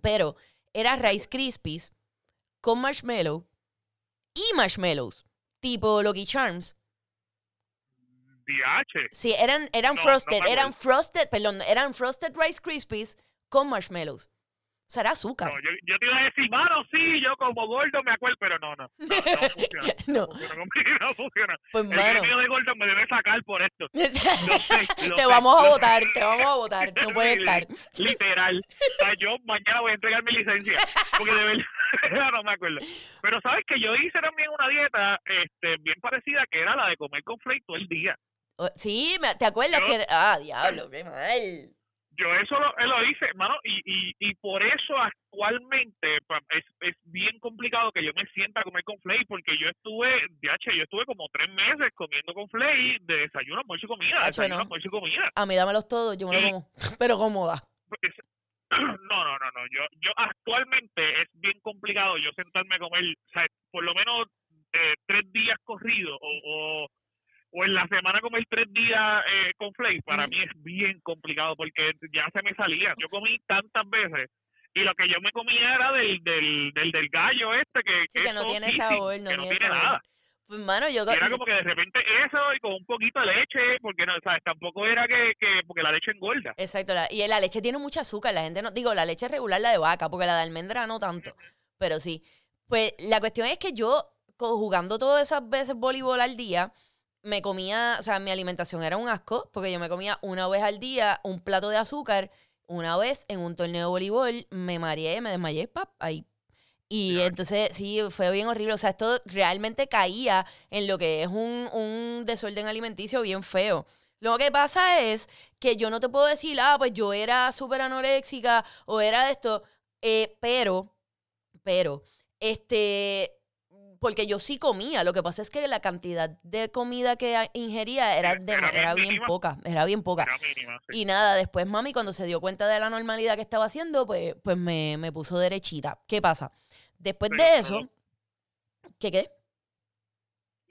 [0.00, 0.36] pero
[0.72, 1.92] era Rice Krispies
[2.60, 3.44] con marshmallow
[4.34, 5.24] y marshmallows,
[5.60, 6.76] tipo Lucky Charms.
[8.46, 9.08] DH.
[9.12, 13.16] Sí, eran, eran No, frosted, eran frosted, perdón, eran frosted Rice Krispies
[13.48, 14.30] con marshmallows.
[15.00, 15.50] Era azúcar.
[15.52, 18.58] No, yo, yo te iba a decir, mano, sí, yo como gordo me acuerdo, pero
[18.58, 18.90] no, no.
[18.98, 19.94] No, no funciona.
[20.06, 20.26] No.
[20.26, 21.56] funciona conmigo, no funciona.
[21.72, 22.20] Pues, El mano.
[22.20, 23.86] gremio de gordo me debe sacar por esto.
[23.92, 26.92] Lo sé, lo te sé, vamos a votar, te vamos a votar.
[27.02, 27.66] No puedes estar.
[27.96, 28.58] Literal.
[28.58, 30.78] O sea, yo mañana voy a entregar mi licencia.
[31.18, 31.64] Porque de verdad
[32.32, 32.78] no me acuerdo.
[33.22, 36.96] Pero sabes que yo hice también una dieta este, bien parecida que era la de
[36.96, 38.16] comer con flake todo el día.
[38.76, 40.04] Sí, ¿te acuerdas Yo- que...
[40.08, 41.70] Ah, diablo, qué mal.
[42.16, 46.18] Yo eso lo, eh, lo hice, hermano, y, y, y por eso actualmente
[46.50, 50.28] es, es bien complicado que yo me sienta a comer con flake porque yo estuve,
[50.40, 54.56] DH, yo estuve como tres meses comiendo con flake de desayuno, almuerzo y comida, desayuno,
[54.56, 54.62] no.
[54.62, 55.32] almuerzo y comida.
[55.34, 56.68] A mí dámelos todos, yo me lo como.
[56.98, 57.62] Pero cómoda.
[58.72, 59.66] No, no, no, no.
[59.70, 64.28] Yo, yo actualmente es bien complicado yo sentarme a comer, o sea, por lo menos
[64.72, 66.88] eh, tres días corridos o, o,
[67.52, 71.54] o en la semana comer tres días eh, con flake, para mí es bien complicado
[71.56, 72.94] porque ya se me salía.
[72.98, 74.30] Yo comí tantas veces
[74.74, 78.20] y lo que yo me comía era del, del, del, del gallo este que, Sí,
[78.22, 79.76] que es no tiene sabor, no que no tiene sabor.
[79.76, 80.02] nada.
[80.46, 81.02] Pues, mano, yo...
[81.04, 84.42] Era como que de repente eso y con un poquito de leche, porque no, sabes,
[84.44, 86.52] tampoco era que, que porque la leche engorda.
[86.56, 89.60] Exacto, la- y la leche tiene mucha azúcar, la gente no, digo, la leche regular,
[89.60, 91.34] la de vaca, porque la de almendra no tanto,
[91.78, 92.22] pero sí.
[92.68, 94.04] Pues la cuestión es que yo,
[94.38, 96.72] jugando todas esas veces voleibol al día,
[97.22, 100.62] me comía, o sea, mi alimentación era un asco, porque yo me comía una vez
[100.62, 102.30] al día un plato de azúcar,
[102.66, 106.26] una vez en un torneo de voleibol, me mareé, me desmayé, pap, ahí.
[106.88, 108.74] Y entonces, sí, fue bien horrible.
[108.74, 113.86] O sea, esto realmente caía en lo que es un, un desorden alimenticio bien feo.
[114.20, 115.26] Lo que pasa es
[115.58, 119.62] que yo no te puedo decir, ah, pues yo era súper anoréxica o era esto,
[120.02, 120.94] eh, pero,
[121.62, 122.02] pero,
[122.40, 123.40] este,
[124.02, 125.04] porque yo sí comía.
[125.04, 128.94] Lo que pasa es que la cantidad de comida que ingería era, de- era era
[128.94, 129.26] bien mínima.
[129.28, 130.24] poca, era bien poca.
[130.24, 130.98] Era mínima, sí.
[131.00, 134.34] Y nada, después mami cuando se dio cuenta de la normalidad que estaba haciendo, pues,
[134.42, 136.00] pues me, me puso derechita.
[136.08, 136.50] ¿Qué pasa?
[136.98, 137.88] Después de eso.
[138.98, 139.30] ¿qué qué?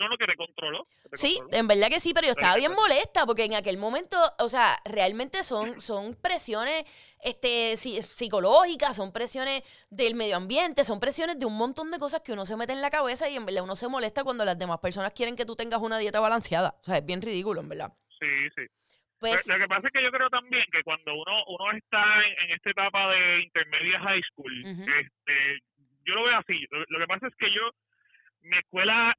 [0.02, 0.88] No, no, que te controló.
[1.04, 1.60] que te Sí, controló.
[1.60, 4.76] en verdad que sí, pero yo estaba bien molesta porque en aquel momento, o sea,
[4.84, 6.84] realmente son, son presiones
[7.22, 9.62] este, si- psicológicas, son presiones
[9.92, 12.82] del medio ambiente, son presiones de un montón de cosas que uno se mete en
[12.82, 15.56] la cabeza y en verdad uno se molesta cuando las demás personas quieren que tú
[15.56, 16.76] tengas una dieta balanceada.
[16.82, 17.94] O sea, es bien ridículo, en verdad.
[18.20, 18.64] Sí, sí.
[19.20, 22.50] Pues, Lo que pasa es que yo creo también que cuando uno uno está en,
[22.50, 25.60] en esta etapa de intermedia high school, este,
[26.04, 26.66] yo lo veo así.
[26.72, 27.70] Lo, lo que pasa es que yo,
[28.44, 29.16] mi escuela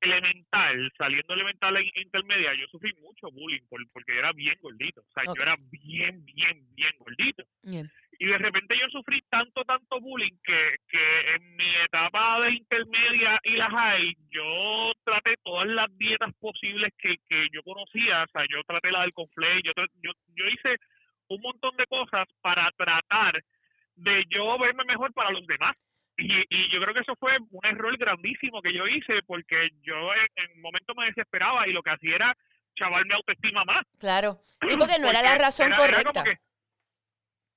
[0.00, 5.00] elemental, saliendo elemental en intermedia, yo sufrí mucho bullying por, porque yo era bien gordito.
[5.00, 7.44] O sea, yo era bien, bien, bien gordito.
[7.62, 7.90] bien.
[8.18, 13.38] Y de repente yo sufrí tanto, tanto bullying que, que en mi etapa de intermedia
[13.44, 18.22] y la high, yo traté todas las dietas posibles que, que yo conocía.
[18.22, 20.76] O sea, yo traté la del conflay, yo, yo, yo hice
[21.28, 23.42] un montón de cosas para tratar
[23.96, 25.76] de yo verme mejor para los demás.
[26.18, 30.14] Y, y yo creo que eso fue un error grandísimo que yo hice porque yo
[30.14, 32.36] en, en un momento me desesperaba y lo que hacía era
[32.74, 33.84] chaval mi autoestima más.
[33.98, 34.38] Claro.
[34.70, 36.24] Y porque no era la razón era- correcta.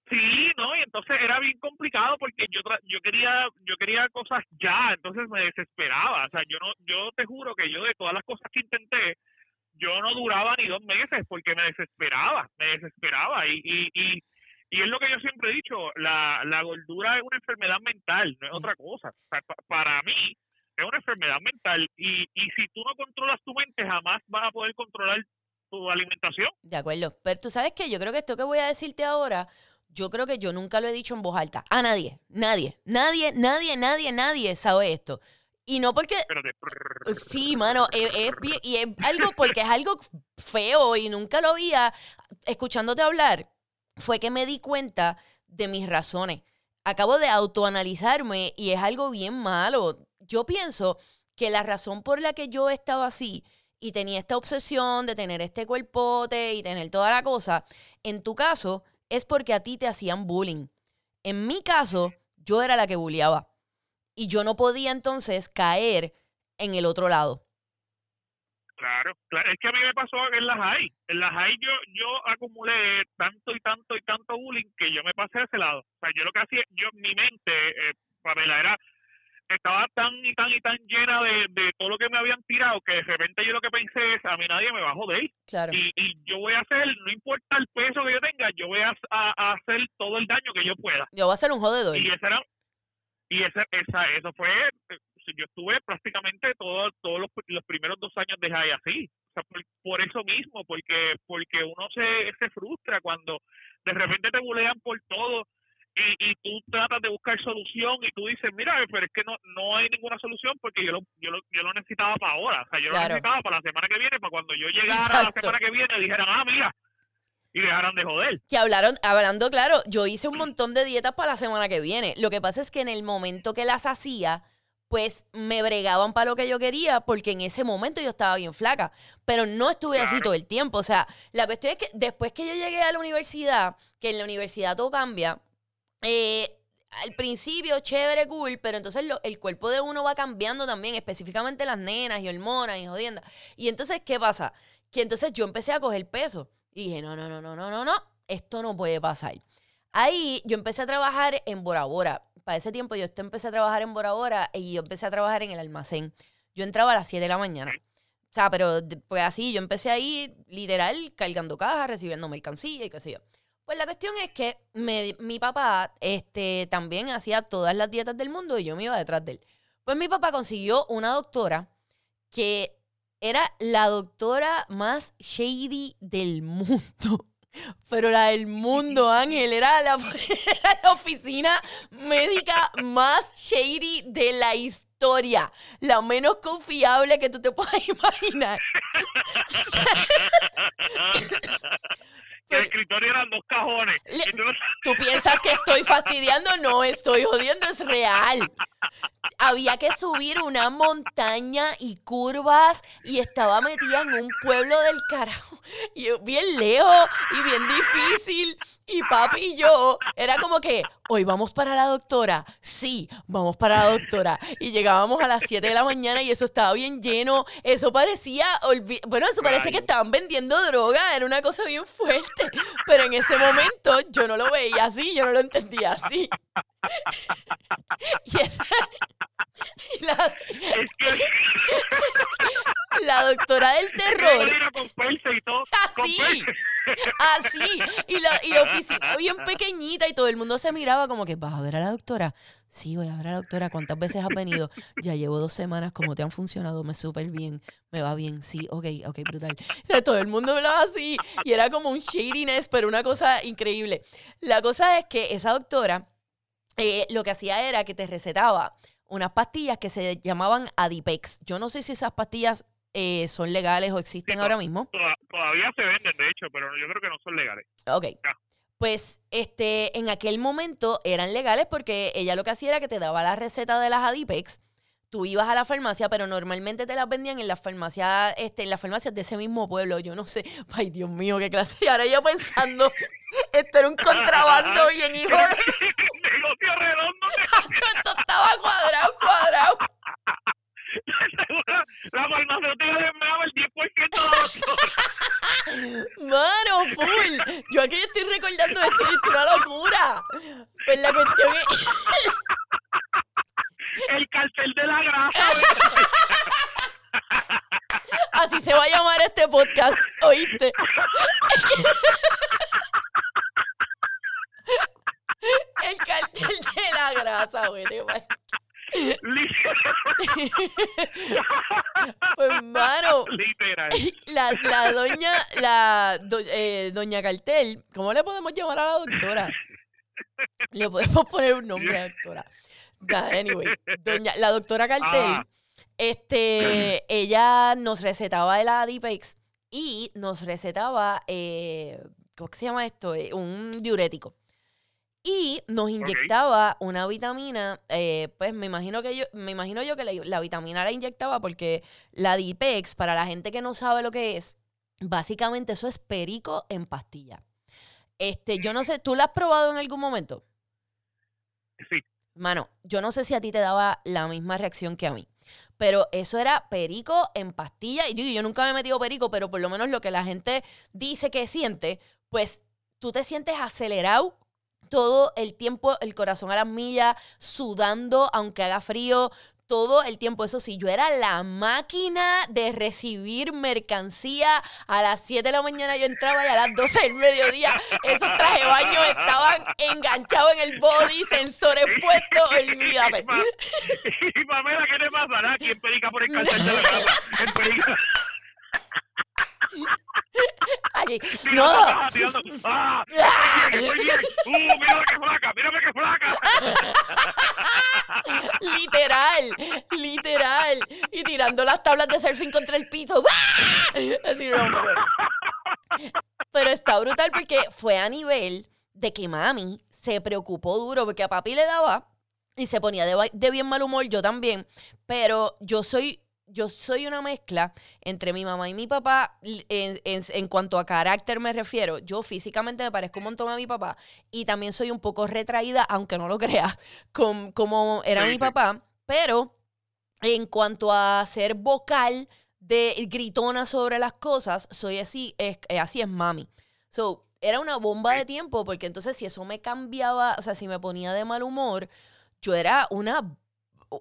[0.10, 4.44] sí, no, y entonces era bien complicado porque yo tra- yo quería yo quería cosas
[4.60, 8.14] ya, entonces me desesperaba, o sea, yo no yo te juro que yo de todas
[8.14, 9.18] las cosas que intenté
[9.76, 14.24] yo no duraba ni dos meses porque me desesperaba, me desesperaba y y, y
[14.70, 18.38] y es lo que yo siempre he dicho, la, la gordura es una enfermedad mental,
[18.40, 18.58] no es Sí.
[18.58, 19.10] otra cosa.
[19.10, 20.36] O sea, pa- para mí
[20.78, 24.52] es una enfermedad mental y, y si tú no controlas tu mente jamás vas a
[24.52, 25.18] poder controlar
[25.70, 26.50] tu alimentación.
[26.62, 27.16] De acuerdo.
[27.24, 29.48] Pero tú sabes que yo creo que esto que voy a decirte ahora,
[29.90, 31.64] yo creo que yo nunca lo he dicho en voz alta.
[31.70, 35.20] A nadie, nadie, nadie, nadie, nadie, nadie sabe esto.
[35.66, 36.52] Y no porque Espérate.
[37.14, 39.98] Sí, mano, es, es bien- y es algo porque es algo
[40.38, 41.94] feo y nunca lo había,
[42.46, 43.46] escuchándote hablar,
[44.00, 46.42] fue que me di cuenta de mis razones.
[46.84, 50.00] Acabo de autoanalizarme y es algo bien malo.
[50.20, 50.98] Yo pienso
[51.36, 53.44] que la razón por la que yo estaba así
[53.80, 57.66] y tenía esta obsesión de tener este cuerpote y tener toda la cosa,
[58.04, 60.68] en tu caso es porque a ti te hacían bullying.
[61.24, 63.50] En mi caso, yo era la que bulleaba
[64.16, 66.14] y yo no podía entonces caer
[66.58, 67.46] en el otro lado.
[68.80, 70.90] Claro, claro, es que a mí me pasó en la high.
[71.10, 75.14] En la high yo yo acumulé tanto y tanto y tanto bullying que yo me
[75.14, 75.80] pasé a ese lado.
[75.82, 78.78] O sea, yo lo que hacía, yo mi mente, eh, Pamela, era
[79.50, 82.80] estaba tan y tan y tan llena de, de todo lo que me habían tirado
[82.82, 85.28] que de repente yo lo que pensé es a mí nadie me va a joder
[85.48, 85.72] Claro.
[85.74, 88.80] y, y yo voy a hacer, no importa el peso que yo tenga, yo voy
[88.82, 91.08] a, a- a hacer todo el daño que yo pueda.
[91.12, 91.98] Yo voy a ser un jodedor.
[91.98, 92.44] Y esa era,
[93.30, 94.48] y esa, esa, eso fue,
[95.36, 99.44] yo estuve prácticamente todo, todos los, los primeros dos años de high así, o sea,
[99.44, 103.40] por, por eso mismo, porque porque uno se, se frustra cuando
[103.86, 105.46] de repente te bulean por todo
[105.96, 109.36] y, y tú tratas de buscar solución y tú dices, mira, pero es que no
[109.56, 112.70] no hay ninguna solución porque yo lo, yo lo, yo lo necesitaba para ahora, o
[112.70, 115.60] sea, yo lo necesitaba para la semana que viene, para cuando yo llegara la semana
[115.60, 116.76] que viene dijeran, ah, mira,
[117.54, 118.42] y dejaran de joder.
[118.48, 122.14] Que hablaron, hablando claro, yo hice un montón de dietas para la semana que viene.
[122.18, 124.44] Lo que pasa es que en el momento que las hacía,
[124.90, 128.54] pues me bregaban para lo que yo quería, porque en ese momento yo estaba bien
[128.54, 128.92] flaca.
[129.24, 130.80] Pero no estuve así todo el tiempo.
[130.80, 134.18] O sea, la cuestión es que después que yo llegué a la universidad, que en
[134.18, 135.40] la universidad todo cambia,
[136.02, 136.60] eh,
[137.04, 141.78] al principio chévere, cool, pero entonces el cuerpo de uno va cambiando también, específicamente las
[141.78, 143.24] nenas y hormonas y jodiendas.
[143.56, 144.54] Y entonces, ¿qué pasa?
[144.90, 146.50] Que entonces yo empecé a coger peso.
[146.74, 147.94] Y dije, no, no, no, no, no, no, no,
[148.28, 149.36] esto no puede pasar.
[149.92, 152.24] Ahí yo empecé a trabajar en Bora Bora.
[152.50, 155.44] Para ese tiempo yo empecé a trabajar en Bora Bora y yo empecé a trabajar
[155.44, 156.16] en el almacén.
[156.56, 157.72] Yo entraba a las 7 de la mañana.
[158.24, 163.00] O sea, pero pues así, yo empecé ahí literal cargando cajas, recibiendo mercancía y qué
[163.00, 163.20] sé yo.
[163.66, 168.58] Pues la cuestión es que mi papá este, también hacía todas las dietas del mundo
[168.58, 169.42] y yo me iba detrás de él.
[169.84, 171.70] Pues mi papá consiguió una doctora
[172.32, 172.76] que
[173.22, 177.28] era la doctora más shady del mundo.
[177.90, 179.98] Pero la del mundo, Ángel, era la,
[180.84, 185.52] la oficina médica más shady de la historia.
[185.80, 188.60] La menos confiable que tú te puedas imaginar.
[192.50, 194.02] El escritorio eran dos cajones.
[194.84, 196.50] ¿Tú piensas que estoy fastidiando?
[196.58, 198.52] No, estoy jodiendo, es real.
[199.38, 205.62] Había que subir una montaña y curvas y estaba metida en un pueblo del carajo.
[205.94, 208.58] Y bien lejos y bien difícil.
[208.92, 212.44] Y papi y yo, era como que, hoy vamos para la doctora.
[212.60, 214.40] Sí, vamos para la doctora.
[214.60, 217.46] Y llegábamos a las 7 de la mañana y eso estaba bien lleno.
[217.64, 218.48] Eso parecía,
[219.08, 221.16] bueno, eso parece que estaban vendiendo droga.
[221.16, 222.50] Era una cosa bien fuerte.
[222.88, 226.28] Pero en ese momento yo no lo veía así, yo no lo entendía así.
[228.26, 228.64] y esa,
[230.02, 230.18] la,
[233.06, 234.50] la doctora del terror.
[235.88, 236.18] Así,
[237.20, 237.80] así.
[238.08, 241.36] Y la, y la oficina bien pequeñita y todo el mundo se miraba como que,
[241.36, 242.34] ¿vas a ver a la doctora?
[242.68, 243.70] Sí, voy a ver a la doctora.
[243.70, 244.70] ¿Cuántas veces has venido?
[245.02, 245.92] Ya llevo dos semanas.
[245.92, 246.84] ¿Cómo te han funcionado?
[246.84, 247.62] Me súper bien.
[247.92, 248.44] Me va bien.
[248.44, 249.56] Sí, ok, ok, brutal.
[250.04, 251.18] todo el mundo hablaba así.
[251.44, 254.02] Y era como un shadiness, pero una cosa increíble.
[254.40, 256.08] La cosa es que esa doctora
[256.78, 258.76] eh, lo que hacía era que te recetaba
[259.10, 261.40] unas pastillas que se llamaban Adipex.
[261.46, 264.90] Yo no sé si esas pastillas eh, son legales o existen ahora mismo.
[265.30, 267.66] Todavía se venden, de hecho, pero yo creo que no son legales.
[267.88, 268.06] Ok.
[268.78, 273.00] Pues este, en aquel momento eran legales porque ella lo que hacía era que te
[273.00, 274.62] daba la receta de las Adipex.
[275.12, 278.70] Tú ibas a la farmacia, pero normalmente te las vendían en las farmacias, este, en
[278.70, 279.98] las farmacias de ese mismo pueblo.
[279.98, 280.44] Yo no sé.
[280.76, 281.78] Ay, Dios mío, qué clase.
[281.82, 282.92] Y ahora yo pensando,
[283.52, 285.36] esto era un contrabando bien hijo de
[286.80, 287.28] redondo.
[287.72, 289.78] Esto estaba cuadrado, cuadrado.
[292.12, 293.66] La farmacéutica enviaba el 10%
[295.70, 297.62] de Mano, full.
[297.72, 300.24] Yo aquí estoy recordando esto y es una locura.
[300.86, 301.66] Pues la cuestión es.
[304.10, 305.40] El cartel de la grasa.
[308.32, 310.72] Así se va a llamar este podcast, ¿oíste?
[315.84, 317.86] El cartel de la grasa, güey.
[322.36, 323.90] pues mano literal
[324.28, 325.32] la, la doña
[325.62, 326.20] la
[326.52, 329.50] eh, doña cartel cómo le podemos llamar a la doctora
[330.72, 332.46] le podemos poner un nombre a la doctora
[333.38, 333.68] anyway
[334.00, 335.46] doña la doctora cartel ah.
[335.98, 339.38] este ella nos recetaba el Adipex
[339.70, 342.04] y nos recetaba eh,
[342.36, 343.14] ¿cómo se llama esto?
[343.16, 344.36] Eh, un diurético
[345.24, 350.06] y nos inyectaba una vitamina, eh, pues me imagino que yo, me imagino yo que
[350.06, 354.38] la, vitamina la inyectaba porque la Dipex, para la gente que no sabe lo que
[354.38, 354.58] es,
[355.02, 357.44] básicamente eso es perico en pastilla.
[358.18, 360.46] Este, yo no sé, ¿tú la has probado en algún momento?
[361.90, 362.00] Sí.
[362.34, 365.28] Mano, yo no sé si a ti te daba la misma reacción que a mí.
[365.80, 368.10] Pero eso era perico en pastilla.
[368.10, 370.26] Y yo, yo nunca me he metido perico, pero por lo menos lo que la
[370.26, 370.62] gente
[370.92, 372.62] dice que siente, pues
[373.00, 374.38] tú te sientes acelerado
[374.90, 379.32] todo el tiempo, el corazón a las millas, sudando, aunque haga frío,
[379.70, 380.44] todo el tiempo.
[380.44, 384.50] Eso sí, yo era la máquina de recibir mercancía.
[384.88, 388.30] A las 7 de la mañana yo entraba y a las 12 del mediodía esos
[388.36, 393.24] trajes de baño estaban enganchados en el body, sensores puestos, olvídame.
[394.36, 395.56] Y Pamela, ¿qué te pasa?
[395.58, 397.96] ¿Quién perica por el de la casa?
[401.44, 401.72] Tirando No.
[402.64, 402.98] ¡Ah!
[403.74, 405.54] ¡Uh, mírame que flaca!
[405.56, 406.38] ¡Mírame que flaca!
[408.62, 409.52] Literal,
[409.92, 410.80] literal.
[411.12, 413.24] Y tirando las tablas de surfing contra el piso.
[413.30, 413.94] ¡Ah!
[413.94, 414.90] Así, no, no, no.
[416.52, 421.28] Pero está brutal porque fue a nivel de que mami se preocupó duro porque a
[421.28, 422.08] papi le daba
[422.56, 424.68] y se ponía de, de bien mal humor, yo también.
[425.06, 426.22] Pero yo soy,
[426.52, 430.86] yo soy una mezcla entre mi mamá y mi papá en, en- en cuanto a
[430.86, 432.00] carácter me refiero.
[432.00, 433.98] Yo físicamente me parezco un montón a mi papá
[434.32, 436.78] y también soy un poco retraída, aunque no lo creas,
[437.54, 438.84] como era Sí, mi papá.
[439.06, 439.56] Pero
[440.22, 442.28] en cuanto a ser vocal
[442.60, 446.48] de gritona sobre las cosas, soy así, es, eh, así es mami.
[446.90, 450.68] So, era una bomba de tiempo porque entonces si eso me cambiaba, o sea, si
[450.68, 451.88] me ponía de mal humor,
[452.42, 453.38] yo era una,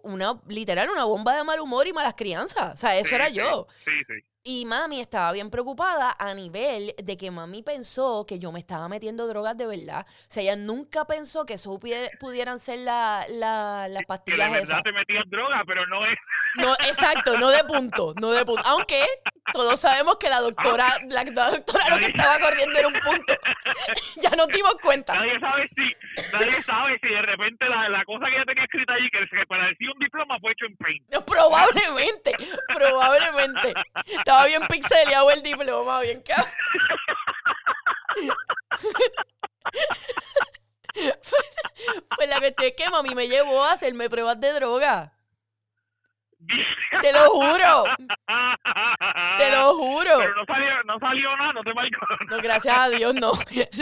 [0.02, 2.74] una literal, una bomba de mal humor y malas crianzas.
[2.74, 3.66] O sea, eso Sí, era sí, yo.
[3.84, 4.14] Sí, sí.
[4.50, 8.88] Y mami estaba bien preocupada a nivel de que mami pensó que yo me estaba
[8.88, 10.06] metiendo drogas de verdad.
[10.08, 14.06] O sea, ella nunca pensó que eso pudie- pudieran ser la- la- las Que de
[14.06, 14.82] pastillas verdad esas.
[14.84, 16.18] te metías droga, pero no es.
[16.56, 18.62] No, exacto, no de punto, no de punto.
[18.66, 19.04] Aunque
[19.52, 23.34] todos sabemos que la doctora, la, la doctora lo que estaba corriendo era un punto.
[24.22, 25.12] ya nos dimos cuenta.
[25.12, 28.94] Nadie sabe si, nadie sabe si de repente la, la cosa que ella tenía escrita
[28.94, 31.04] ahí, que se parecía un diploma, fue hecho en paint.
[31.26, 32.32] Probablemente,
[32.74, 33.74] probablemente.
[34.06, 36.52] Estaba bien pixeleado el diploma, bien cabrón.
[42.16, 45.17] Pues la cuestión es que mami me llevó a hacerme pruebas de droga.
[47.00, 47.84] Te lo juro,
[49.38, 50.10] te lo juro.
[50.18, 52.06] Pero no salió, no salió nada, no te marcó.
[52.30, 53.32] No, gracias a Dios, no.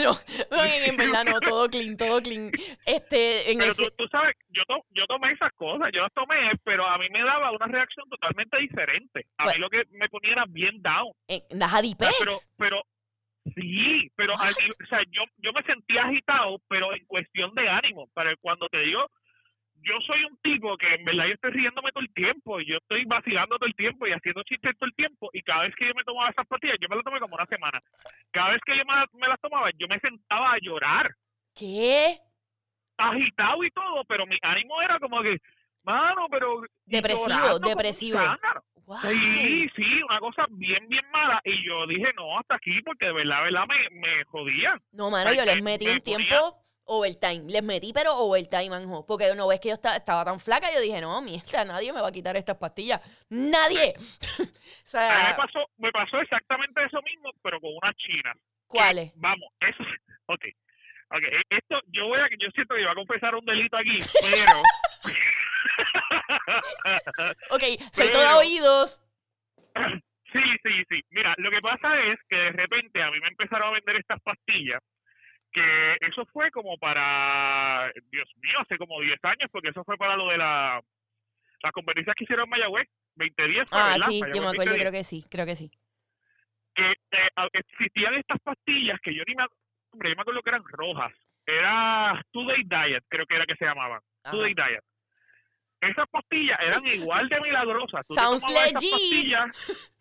[0.51, 2.51] No, en, verdad no, todo clean, todo clean.
[2.85, 6.13] Este, en Pero ese, tú, tú sabes, yo, to- yo tomé esas cosas, yo las
[6.13, 9.25] tomé, pero a mí me daba una reacción totalmente diferente.
[9.37, 11.11] A Pues- mí lo que me ponía era bien down.
[11.51, 12.15] las Adipex.
[12.19, 12.83] pero, pero
[13.55, 18.07] sí, pero al- o sea, yo, yo me sentía agitado, pero en cuestión de ánimo.
[18.13, 19.05] Para cuando te digo,
[19.83, 22.77] yo soy un tipo que en verdad yo estoy riéndome todo el tiempo, y yo
[22.77, 25.87] estoy vacilando todo el tiempo y haciendo chistes todo el tiempo, y cada vez que
[25.87, 27.81] yo me tomaba esas pastillas, yo me las tomé como una semana.
[28.31, 31.11] Cada vez que yo me, las- me las tomaba, yo me sentaba a llorar,
[31.55, 32.17] ¿Qué?
[32.97, 35.37] agitado y todo, pero mi ánimo era como que,
[35.83, 36.61] mano, pero...
[36.85, 38.19] Depresivo, depresivo.
[38.85, 38.97] Wow.
[39.01, 41.41] Sí, sí, una cosa bien, bien mala.
[41.43, 44.79] Y yo dije, no, hasta aquí, porque de verdad, de verdad, me, me jodían.
[44.93, 46.55] No, mano, yo les me- metí me un tiempo
[46.87, 47.43] overtime.
[47.51, 49.05] Les metí, pero overtime, manjo.
[49.05, 50.71] Porque no ves que yo esta- estaba tan flaca.
[50.73, 52.99] Yo dije, no, mierda, nadie me va a quitar estas pastillas.
[53.29, 53.93] ¡Nadie!
[54.39, 58.33] o A mí me sea, pasó, me pasó exactamente eso mismo, pero con una china.
[58.67, 59.11] ¿cuáles?
[59.15, 59.83] Vamos, eso,
[60.27, 60.43] ok.
[61.09, 63.97] Ok, e- esto, yo voy a, yo siento que iba a confesar un delito aquí,
[64.21, 64.61] pero...
[67.49, 69.01] Ok, soy toda Pero- oídos.
[70.33, 70.99] Sí, sí, sí.
[71.11, 74.21] Mira, lo que pasa es que de repente a mí me empezaron a vender estas
[74.21, 74.81] pastillas,
[75.57, 80.15] que eso fue como para, Dios mío, hace como 10 años, porque eso fue para
[80.15, 80.81] lo de la,
[81.63, 84.07] las conferencias que hicieron en Mayagüez, 2010, fue, Ah, ¿verdad?
[84.07, 85.71] sí, yo me acuerdo, 2010, creo que sí, creo que sí.
[86.75, 89.63] que eh, a- existían estas pastillas que yo ni me acuerdo,
[90.09, 91.11] yo me acuerdo que eran rojas.
[91.47, 93.99] Era Two-Day Diet, creo que era que se llamaban.
[94.23, 94.31] Ajá.
[94.31, 94.83] Two-Day Diet.
[95.81, 98.05] Esas pastillas eran igual de milagrosas.
[98.07, 98.91] Tú Sounds esas legit.
[98.91, 99.91] pastillas-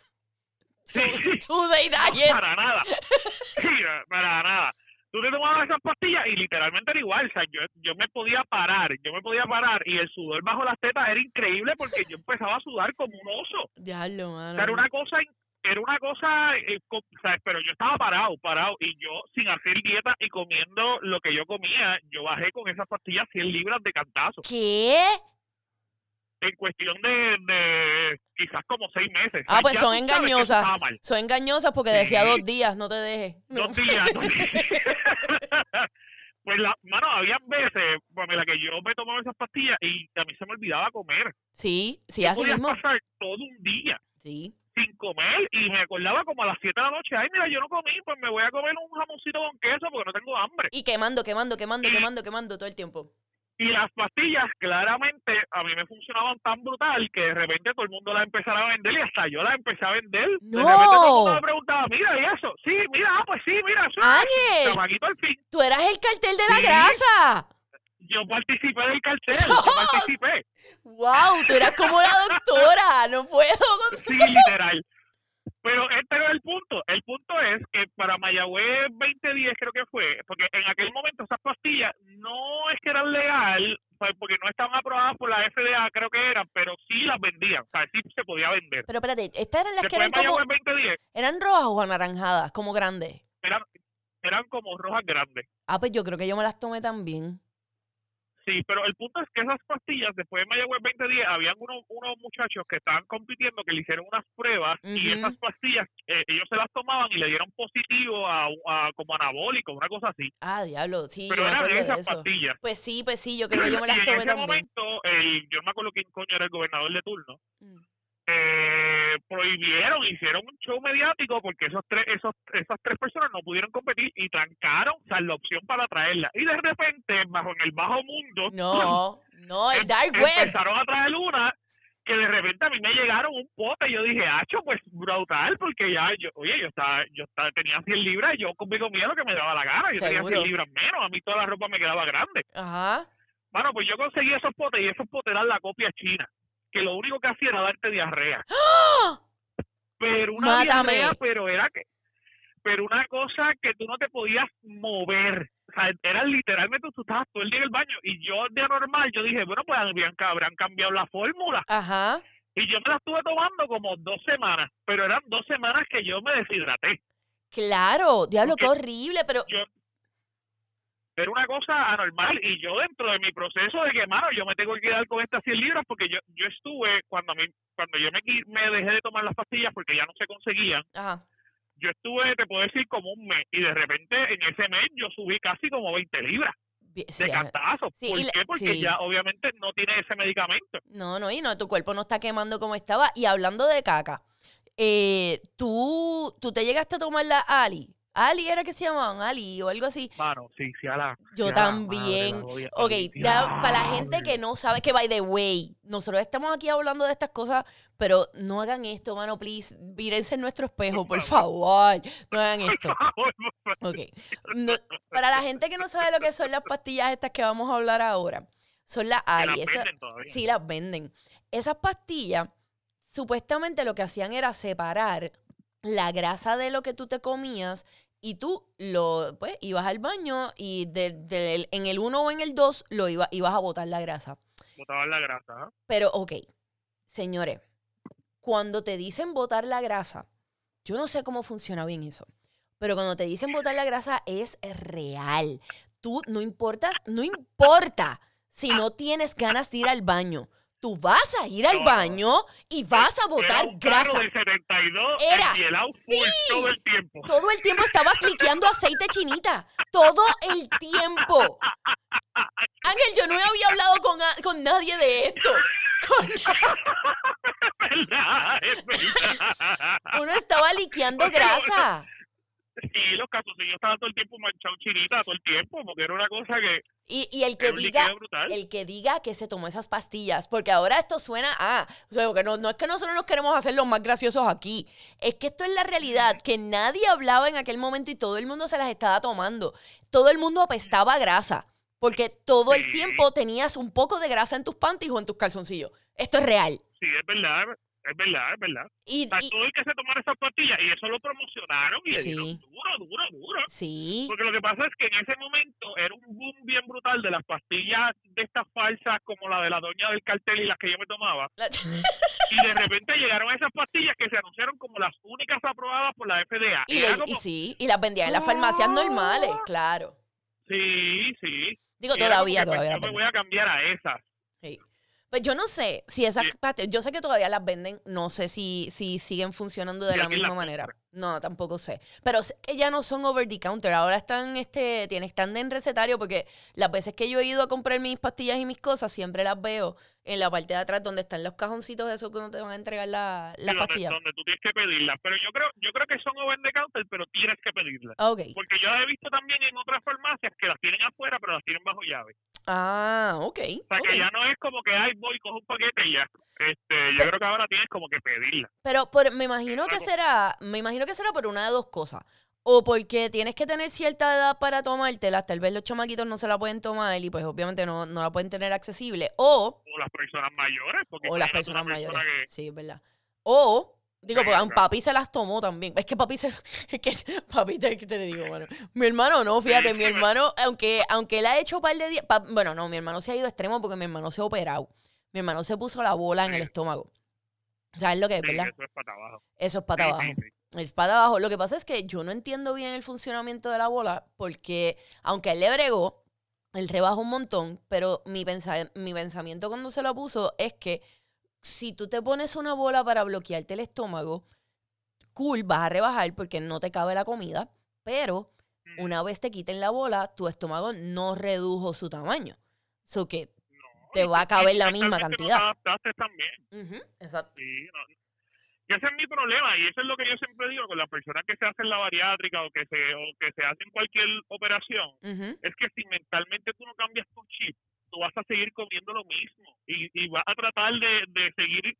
[0.88, 1.00] Sí.
[1.46, 2.30] Today No, Diet.
[2.32, 2.82] para nada.
[3.60, 3.68] Sí,
[4.08, 4.74] para nada.
[5.16, 7.26] Tú te tomabas esas pastillas y literalmente era igual.
[7.26, 10.62] O sea, yo, yo me podía parar, yo me podía parar y el sudor bajo
[10.62, 13.70] las tetas era increíble porque yo empezaba a sudar como un oso.
[13.76, 14.54] Diablo, O mano.
[14.56, 15.16] sea, era una cosa,
[15.62, 19.48] era una cosa, eh, co- o sea, pero yo estaba parado, parado y yo sin
[19.48, 23.82] hacer dieta y comiendo lo que yo comía, yo bajé con esas pastillas 100 libras
[23.82, 24.42] de cantazo.
[24.46, 25.02] ¿Qué?
[26.40, 29.44] En cuestión de, de quizás como seis meses.
[29.48, 30.64] Ah, pues son engañosas.
[31.02, 33.36] Son engañosas porque decía dos días, no te dejes.
[33.48, 34.04] Dos días.
[34.12, 34.52] dos días.
[36.44, 40.08] pues, la, mano, había veces, bueno, en la que yo me tomaba esas pastillas y
[40.14, 41.34] a mí se me olvidaba comer.
[41.52, 42.68] Sí, sí, Yo así podía mismo.
[42.68, 44.54] pasar todo un día Sí.
[44.74, 47.60] sin comer y me acordaba como a las 7 de la noche, ay, mira, yo
[47.60, 50.68] no comí, pues me voy a comer un jamoncito con queso porque no tengo hambre.
[50.70, 53.10] Y quemando, quemando, quemando, Y- quemando, quemando todo el tiempo.
[53.58, 57.90] Y las pastillas, claramente, a mí me funcionaban tan brutal que de repente todo el
[57.90, 60.28] mundo las empezara a vender y hasta yo las empecé a vender.
[60.42, 61.34] De repente todo el mundo ¡No!
[61.36, 62.54] me preguntaba, mira, ¿y eso?
[62.62, 65.00] Sí, mira, ah, pues sí, mira, eso es ¡Ángel!
[65.00, 65.36] al fin.
[65.50, 66.62] Tú eras el cartel de la Sí.
[66.62, 67.46] grasa.
[68.08, 69.54] Yo participé del cartel, yo
[69.90, 70.46] participé.
[70.84, 71.42] ¡Wow!
[71.46, 73.08] Tú eras como la doctora.
[73.10, 73.66] No puedo.
[74.06, 74.84] Sí, literal.
[75.66, 76.82] Pero este no es el punto.
[76.86, 81.40] El punto es que para Mayagüez 2010 creo que fue, porque en aquel momento esas
[81.40, 86.08] pastillas no es que eran legal, pues, porque no estaban aprobadas por la FDA, creo
[86.08, 88.84] que eran, pero sí las vendían, o sea, sí se podía vender.
[88.86, 92.52] Pero espérate, estas eran las que Después eran como, Mayagüez 2010 eran rojas o anaranjadas,
[92.52, 93.20] como grandes.
[93.42, 93.62] eran,
[94.22, 95.48] eran como rojas grandes.
[95.66, 97.40] Ah, pues yo creo que yo me las tomé también.
[98.46, 102.16] Sí, pero el punto es que esas pastillas, después de Mayagüez 2010, habían unos, unos
[102.18, 106.54] muchachos que estaban compitiendo, que le hicieron unas pruebas y esas pastillas, eh, ellos se
[106.54, 110.30] las tomaban y le dieron positivo a, a- como anabólico, una cosa así.
[110.40, 112.14] Ah, diablo, sí, Pero eran esas eso.
[112.14, 112.56] pastillas.
[112.60, 114.46] Pues sí, pues sí, yo creo que yo me las y en tomé ese también.
[114.46, 117.78] momento, el, yo no me acuerdo quién coño era el gobernador de turno, Mm.
[118.26, 123.70] Eh, prohibieron, hicieron un show mediático porque esos tres, esos, esas tres personas no pudieron
[123.70, 126.30] competir y trancaron, o sea, la opción para traerla.
[126.34, 130.24] Y de repente, bajo en el bajo mundo, No, no, el em- dark web.
[130.40, 131.54] empezaron a traer una
[132.04, 135.58] que de repente a mí me llegaron un pote y yo dije, hacho, pues brutal,
[135.58, 139.08] porque ya, yo, oye, yo estaba, yo estaba, tenía 100 libras y yo conmigo mía
[139.08, 140.36] lo que me daba la gana, yo tenía Seguro.
[140.36, 142.42] 100 libras menos, a mí toda la ropa me quedaba grande.
[142.54, 143.06] Ajá.
[143.50, 146.28] Bueno, pues yo conseguí esos potes y esos potes eran la copia china,
[146.76, 148.44] que lo único que hacía era darte diarrea.
[148.50, 149.18] ¡Ah!
[149.98, 150.92] Pero una Mátame.
[150.92, 151.84] diarrea, pero era que,
[152.62, 155.48] pero una cosa que tú no te podías mover.
[155.68, 158.62] O sea, era literalmente tú estabas todo el día en el baño y yo de
[158.68, 161.64] normal, yo dije, bueno, pues habrían, habrán cambiado la fórmula.
[161.66, 162.20] Ajá.
[162.54, 166.20] Y yo me la estuve tomando como dos semanas, pero eran dos semanas que yo
[166.20, 167.00] me deshidraté.
[167.50, 169.58] Claro, diablo, qué horrible, pero Yo,
[171.16, 174.54] era una cosa anormal y yo dentro de mi proceso de que, mano, yo me
[174.54, 177.44] tengo que quedar con estas 100 libras porque yo yo estuve, cuando a mí,
[177.74, 181.24] cuando yo me, me dejé de tomar las pastillas porque ya no se conseguían, ajá.
[181.76, 185.08] yo estuve, te puedo decir, como un mes y de repente en ese mes yo
[185.10, 186.54] subí casi como 20 libras
[186.96, 187.88] de cantazo.
[187.94, 188.44] Sí, ¿Por qué?
[188.46, 188.80] Porque sí.
[188.80, 190.78] ya obviamente no tiene ese medicamento.
[190.86, 193.10] No, no, y no, tu cuerpo no está quemando como estaba.
[193.14, 194.22] Y hablando de caca,
[194.76, 197.88] eh, ¿tú, tú te llegaste a tomar la Ali.
[198.18, 200.10] Ali era que se llamaban Ali o algo así.
[200.16, 201.18] Mano, sí, sí, a la...
[201.36, 202.42] Yo también.
[202.42, 202.70] madre.
[202.72, 206.68] Ok, ya, para la gente que no sabe, que by the way, nosotros estamos aquí
[206.70, 207.64] hablando de estas cosas,
[207.98, 209.76] pero no hagan esto, mano, please.
[209.78, 212.00] Mírense en nuestro espejo, por favor.
[212.30, 212.94] No hagan esto.
[213.80, 213.96] Ok.
[214.54, 214.72] No-
[215.10, 217.74] para la gente que no sabe lo que son las pastillas estas que vamos a
[217.76, 218.48] hablar ahora,
[218.86, 219.60] son las las Ali.
[219.60, 220.32] Esa- venden todavía.
[220.32, 221.12] sí las venden.
[221.50, 222.48] Esas pastillas,
[223.02, 225.32] supuestamente lo que hacían era separar
[225.82, 227.84] la grasa de lo que tú te comías
[228.28, 232.40] y tú lo, pues, ibas al baño y de- del- en el 1 o en
[232.40, 234.36] el 2 lo iba, ibas a botar la grasa.
[234.76, 235.70] Botaban la grasa.
[235.86, 236.32] Pero, ok,
[237.04, 237.60] señores,
[238.40, 240.26] cuando te dicen botar la grasa,
[240.84, 242.26] yo no sé cómo funciona bien eso,
[242.78, 245.60] pero cuando te dicen botar la grasa es real.
[246.00, 248.20] Tú no importas, no importa
[248.50, 250.48] si no tienes ganas de ir al baño.
[250.86, 254.20] Tú vas a ir al No, baño y vas a botar grasa.
[254.20, 256.48] del 72 Era, enhielado full sí.
[256.48, 257.20] todo el tiempo.
[257.26, 259.66] Todo el tiempo estabas liqueando aceite chinita.
[259.90, 261.58] Todo el tiempo.
[262.84, 265.50] Ángel, yo no había hablado con, con nadie de esto.
[266.06, 266.30] Con.
[270.22, 272.06] Uno estaba liqueando grasa.
[272.82, 276.28] Sí, los calzoncillos estaban todo el tiempo manchados chinita, todo el tiempo, porque era una
[276.28, 278.06] cosa que Y, y el que diga,
[278.50, 282.26] el que diga que se tomó esas pastillas, porque ahora esto suena a, o sea,
[282.26, 284.86] porque no, no es que nosotros nos queremos hacer los más graciosos aquí,
[285.20, 288.46] es que esto es la realidad, que nadie hablaba en aquel momento y todo el
[288.46, 289.72] mundo se las estaba tomando.
[290.10, 291.66] Todo el mundo apestaba a grasa,
[291.98, 292.90] porque todo el Sí.
[292.90, 295.92] tiempo tenías un poco de grasa en tus panties o en tus calzoncillos.
[296.16, 296.78] Esto es real.
[297.00, 297.64] Sí, es verdad,
[298.10, 298.86] es verdad, es verdad.
[299.04, 302.10] Y, sea, y- todo el que se tomara esas pastillas, y eso lo promocionaron y
[302.10, 302.28] le Sí.
[302.30, 303.60] dieron duro, duro, duro.
[303.68, 307.20] sí, Porque lo que pasa es que en ese momento era un boom bien brutal
[307.22, 310.78] de las pastillas de estas falsas, como la de la doña del cartel y las
[310.78, 311.48] que yo me tomaba.
[311.56, 311.68] la-
[312.48, 316.40] Y de repente llegaron esas pastillas que se anunciaron como las únicas aprobadas por la
[316.44, 316.84] FDA.
[316.86, 320.14] y, sí, y las vendían en las farmacias normales, claro.
[320.68, 321.78] sí, sí.
[321.98, 322.94] Digo, era todavía, pues, todavía.
[322.98, 324.20] yo me voy a cambiar a esas.
[324.60, 324.78] Sí.
[325.30, 326.56] Pues yo no sé si esas Sí.
[326.60, 330.18] pastillas, yo sé que todavía las venden, no sé si, si siguen funcionando de ¿Y
[330.18, 330.84] la misma manera.
[330.84, 330.96] compra?
[331.10, 332.00] No, tampoco sé.
[332.22, 335.70] Pero sé que ya no son over the counter, ahora están, este, tienen, están en
[335.70, 339.10] recetario porque las veces que yo he ido a comprar mis pastillas y mis cosas,
[339.12, 339.96] siempre las veo
[340.26, 342.74] en la parte de atrás donde están los cajoncitos esos que uno te van a
[342.74, 345.16] entregar la- Sí, las donde, donde tú tienes que pedirlas.
[345.22, 348.16] Pero yo creo yo creo que son over the counter, pero tienes que pedirlas.
[348.18, 348.40] Ok.
[348.54, 351.64] Porque yo las he visto también en otras farmacias que las tienen afuera, pero las
[351.64, 352.34] tienen bajo llave.
[352.66, 353.58] Ah, ok.
[353.58, 354.08] O sea, ok.
[354.08, 356.26] que ya no es como que, ay, voy, cojo un paquete y ya.
[356.58, 358.68] Este, yo Pe- creo que ahora tienes como que pedirla.
[358.82, 362.22] Pero por- me imagino que será, me imagino que será por una de dos cosas.
[362.68, 366.48] O porque tienes que tener cierta edad para tomártela, tal vez los chamaquitos no se
[366.48, 369.30] la pueden tomar y pues obviamente no, no la pueden tener accesible.
[369.36, 371.02] O, O las personas mayores.
[371.08, 372.14] Porque o las imagínate una personas mayores.
[372.16, 373.00] persona que- Sí, es verdad.
[373.44, 375.92] O Digo, porque a papi se las tomó también.
[375.96, 376.48] Es que papi se...
[376.88, 377.12] Es que
[377.42, 378.66] papi, te, ¿qué te digo, mano?
[378.94, 382.24] Mi hermano no, fíjate, mi hermano, aunque, aunque él ha hecho un par de días...
[382.26, 384.44] pa- Bueno, no, mi hermano se ha ido a extremo porque mi hermano se ha
[384.44, 384.88] operado.
[385.32, 387.12] Mi hermano se puso la bola en el estómago.
[387.96, 388.66] ¿Sabes lo que es, Sí, verdad?
[388.72, 389.42] eso es para abajo.
[389.56, 390.22] Eso es para abajo.
[390.22, 390.55] sí, sí.
[390.76, 391.38] Es para abajo.
[391.38, 394.96] Lo que pasa es que yo no entiendo bien el funcionamiento de la bola porque,
[395.22, 396.22] aunque él le bregó,
[396.74, 401.02] él rebajó un montón, pero mi, pensa- mi pensamiento cuando se lo puso es que
[401.62, 404.44] si tú te pones una bola para bloquearte el estómago,
[405.32, 407.70] cool, vas a rebajar porque no te cabe la comida,
[408.02, 408.52] pero
[408.98, 412.56] una vez te quiten la bola, tu estómago no redujo su tamaño.
[413.04, 415.56] So que, no, te va a caber la misma cantidad.
[416.02, 416.10] te
[417.18, 417.52] exacto.
[417.56, 418.25] Sí, no.
[418.88, 421.08] Y ese es mi problema, y eso es lo que yo siempre digo con las
[421.08, 425.10] personas que se hacen la bariátrica o que se o que se hacen cualquier operación,
[425.62, 427.76] es que si mentalmente tú no cambias tu chip,
[428.10, 431.96] tú vas a seguir comiendo lo mismo y, y vas a tratar de, de seguir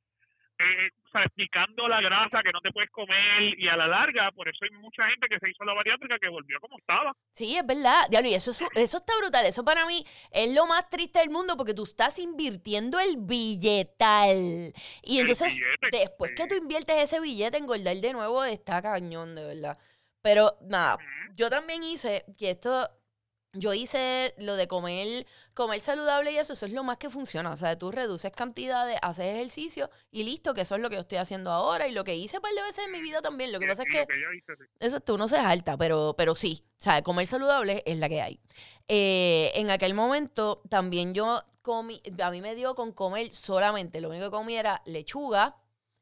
[0.58, 4.30] eh, o sea, explicando la grasa que no te puedes comer y a la larga,
[4.32, 7.12] por eso hay mucha gente que se hizo la bariátrica que volvió como estaba.
[7.32, 8.02] Sí, es verdad.
[8.10, 9.44] Diablo, y eso, es- eso está brutal.
[9.46, 14.72] Eso para mí es lo más triste del mundo porque tú estás invirtiendo el billetal.
[15.02, 19.46] Y entonces, billete, después que tú inviertes ese billete, engordar de nuevo está cañón, de
[19.46, 19.78] verdad.
[20.22, 20.96] Pero nada,
[21.34, 22.88] yo también hice que esto.
[23.58, 27.50] Yo hice lo de comer, comer saludable y eso, eso es lo más que funciona.
[27.52, 31.02] O sea, tú reduces cantidades, haces ejercicio y listo, que eso es lo que yo
[31.02, 33.52] estoy haciendo ahora y lo que hice un par de veces en mi vida también.
[33.52, 34.02] Lo que pasa es que
[34.36, 34.64] hice, sí.
[34.80, 36.64] Exacto, uno se jalta, pero, pero sí.
[36.78, 38.40] O sea, comer saludable es la que hay.
[38.88, 44.10] Eh, en aquel momento también yo comí, a mí me dio con comer solamente, lo
[44.10, 45.56] único que comí era lechuga,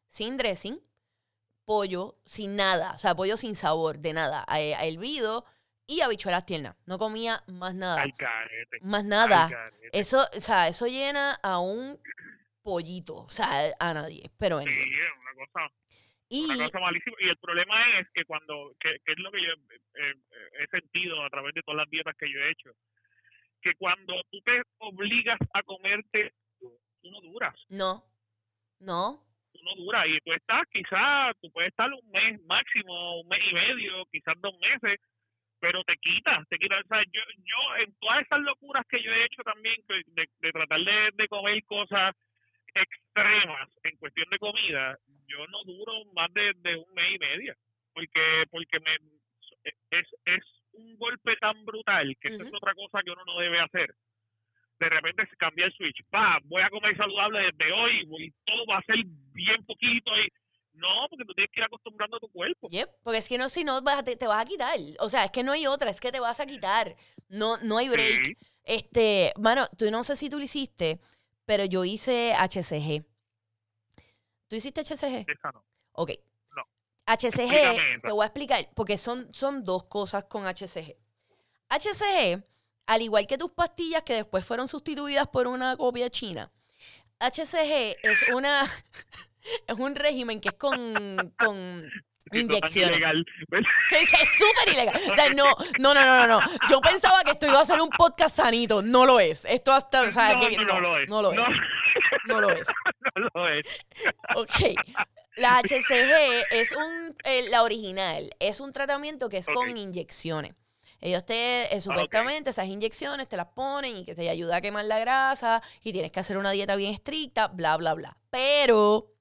[0.09, 0.79] sin dressing,
[1.65, 5.47] pollo, sin nada, o sea, pollo sin sabor, de nada, eh, hervido
[5.87, 6.77] y habichuelas tiernas.
[6.87, 8.79] No comía más nada, Al carete.
[8.83, 9.45] más nada.
[9.45, 9.89] al carete.
[9.93, 11.99] Eso, o sea, eso llena a un
[12.63, 14.31] pollito, o sea, a nadie.
[14.39, 14.93] Pero Sí, anyway.
[14.95, 15.75] es una cosa
[16.29, 17.17] Y una cosa malísima.
[17.21, 20.15] Y el problema es que cuando, que, que es lo que yo eh, eh,
[20.61, 22.71] he sentido a través de todas las dietas que yo he hecho,
[23.61, 28.05] que cuando tú te obligas a comerte, tú no duras, no,
[28.81, 29.23] no,
[29.53, 30.07] tú no duras.
[30.09, 34.35] Y tú estás, quizás, tú puedes estar un mes máximo, un mes y medio, quizás
[34.41, 34.99] dos meses,
[35.65, 36.85] pero te quitas, te quitas.
[36.85, 40.53] O sea, yo, yo en todas esas locuras que yo he hecho también, de, de
[40.53, 42.15] tratar de, de comer cosas
[42.75, 47.55] extremas en cuestión de comida, yo no duro más de, de un mes y medio,
[47.95, 48.95] porque porque me
[49.65, 50.45] es, es
[50.75, 53.95] un golpe tan brutal que eso es otra cosa que uno no debe hacer.
[54.79, 58.67] De repente se cambia el switch, pa, voy a comer saludable desde hoy, voy, todo
[58.67, 58.97] va a ser
[59.33, 60.29] bien poquito y
[60.75, 62.69] no, porque tú tienes que ir acostumbrando a tu cuerpo.
[62.69, 64.77] Yep, porque es que no, si no, te, te vas a quitar.
[64.99, 66.97] O sea, es que no hay otra, es que te vas a quitar.
[67.29, 68.25] No, no hay break.
[68.25, 68.37] Sí.
[68.65, 71.01] Este, mano, tú no sé si tú lo hiciste,
[71.45, 73.05] pero yo hice HCG.
[74.49, 75.31] ¿Tú hiciste HCG?
[75.31, 75.65] Esa no.
[75.93, 76.11] Ok.
[76.57, 76.63] No.
[77.07, 80.97] HCG, te voy a explicar, porque son, son dos cosas con HCG.
[81.69, 82.45] HCG,
[82.87, 86.51] al igual que tus pastillas que después fueron sustituidas por una copia china,
[87.21, 88.63] HCG es una
[89.67, 91.85] es un régimen que es con, con
[92.33, 92.99] inyecciones.
[93.91, 95.01] Es súper ilegal.
[95.11, 95.45] O sea, no,
[95.79, 96.41] no, no, no, no.
[96.69, 98.83] Yo pensaba que esto iba a ser un podcast sanito.
[98.83, 99.45] No lo es.
[99.45, 101.09] Esto hasta, o sea, no, que- no, no lo es.
[101.09, 101.39] No lo es.
[102.27, 102.67] No lo es.
[103.17, 103.67] no lo es.
[104.37, 104.75] Ok.
[105.37, 110.55] La HCG es un, eh, la original, es un tratamiento que es con inyecciones.
[111.01, 114.85] Ellos te, eh, supuestamente, esas inyecciones te las ponen y que te ayuda a quemar
[114.87, 118.17] la grasa y tienes que hacer una dieta bien estricta, bla, bla, bla.
[118.31, 119.14] Pero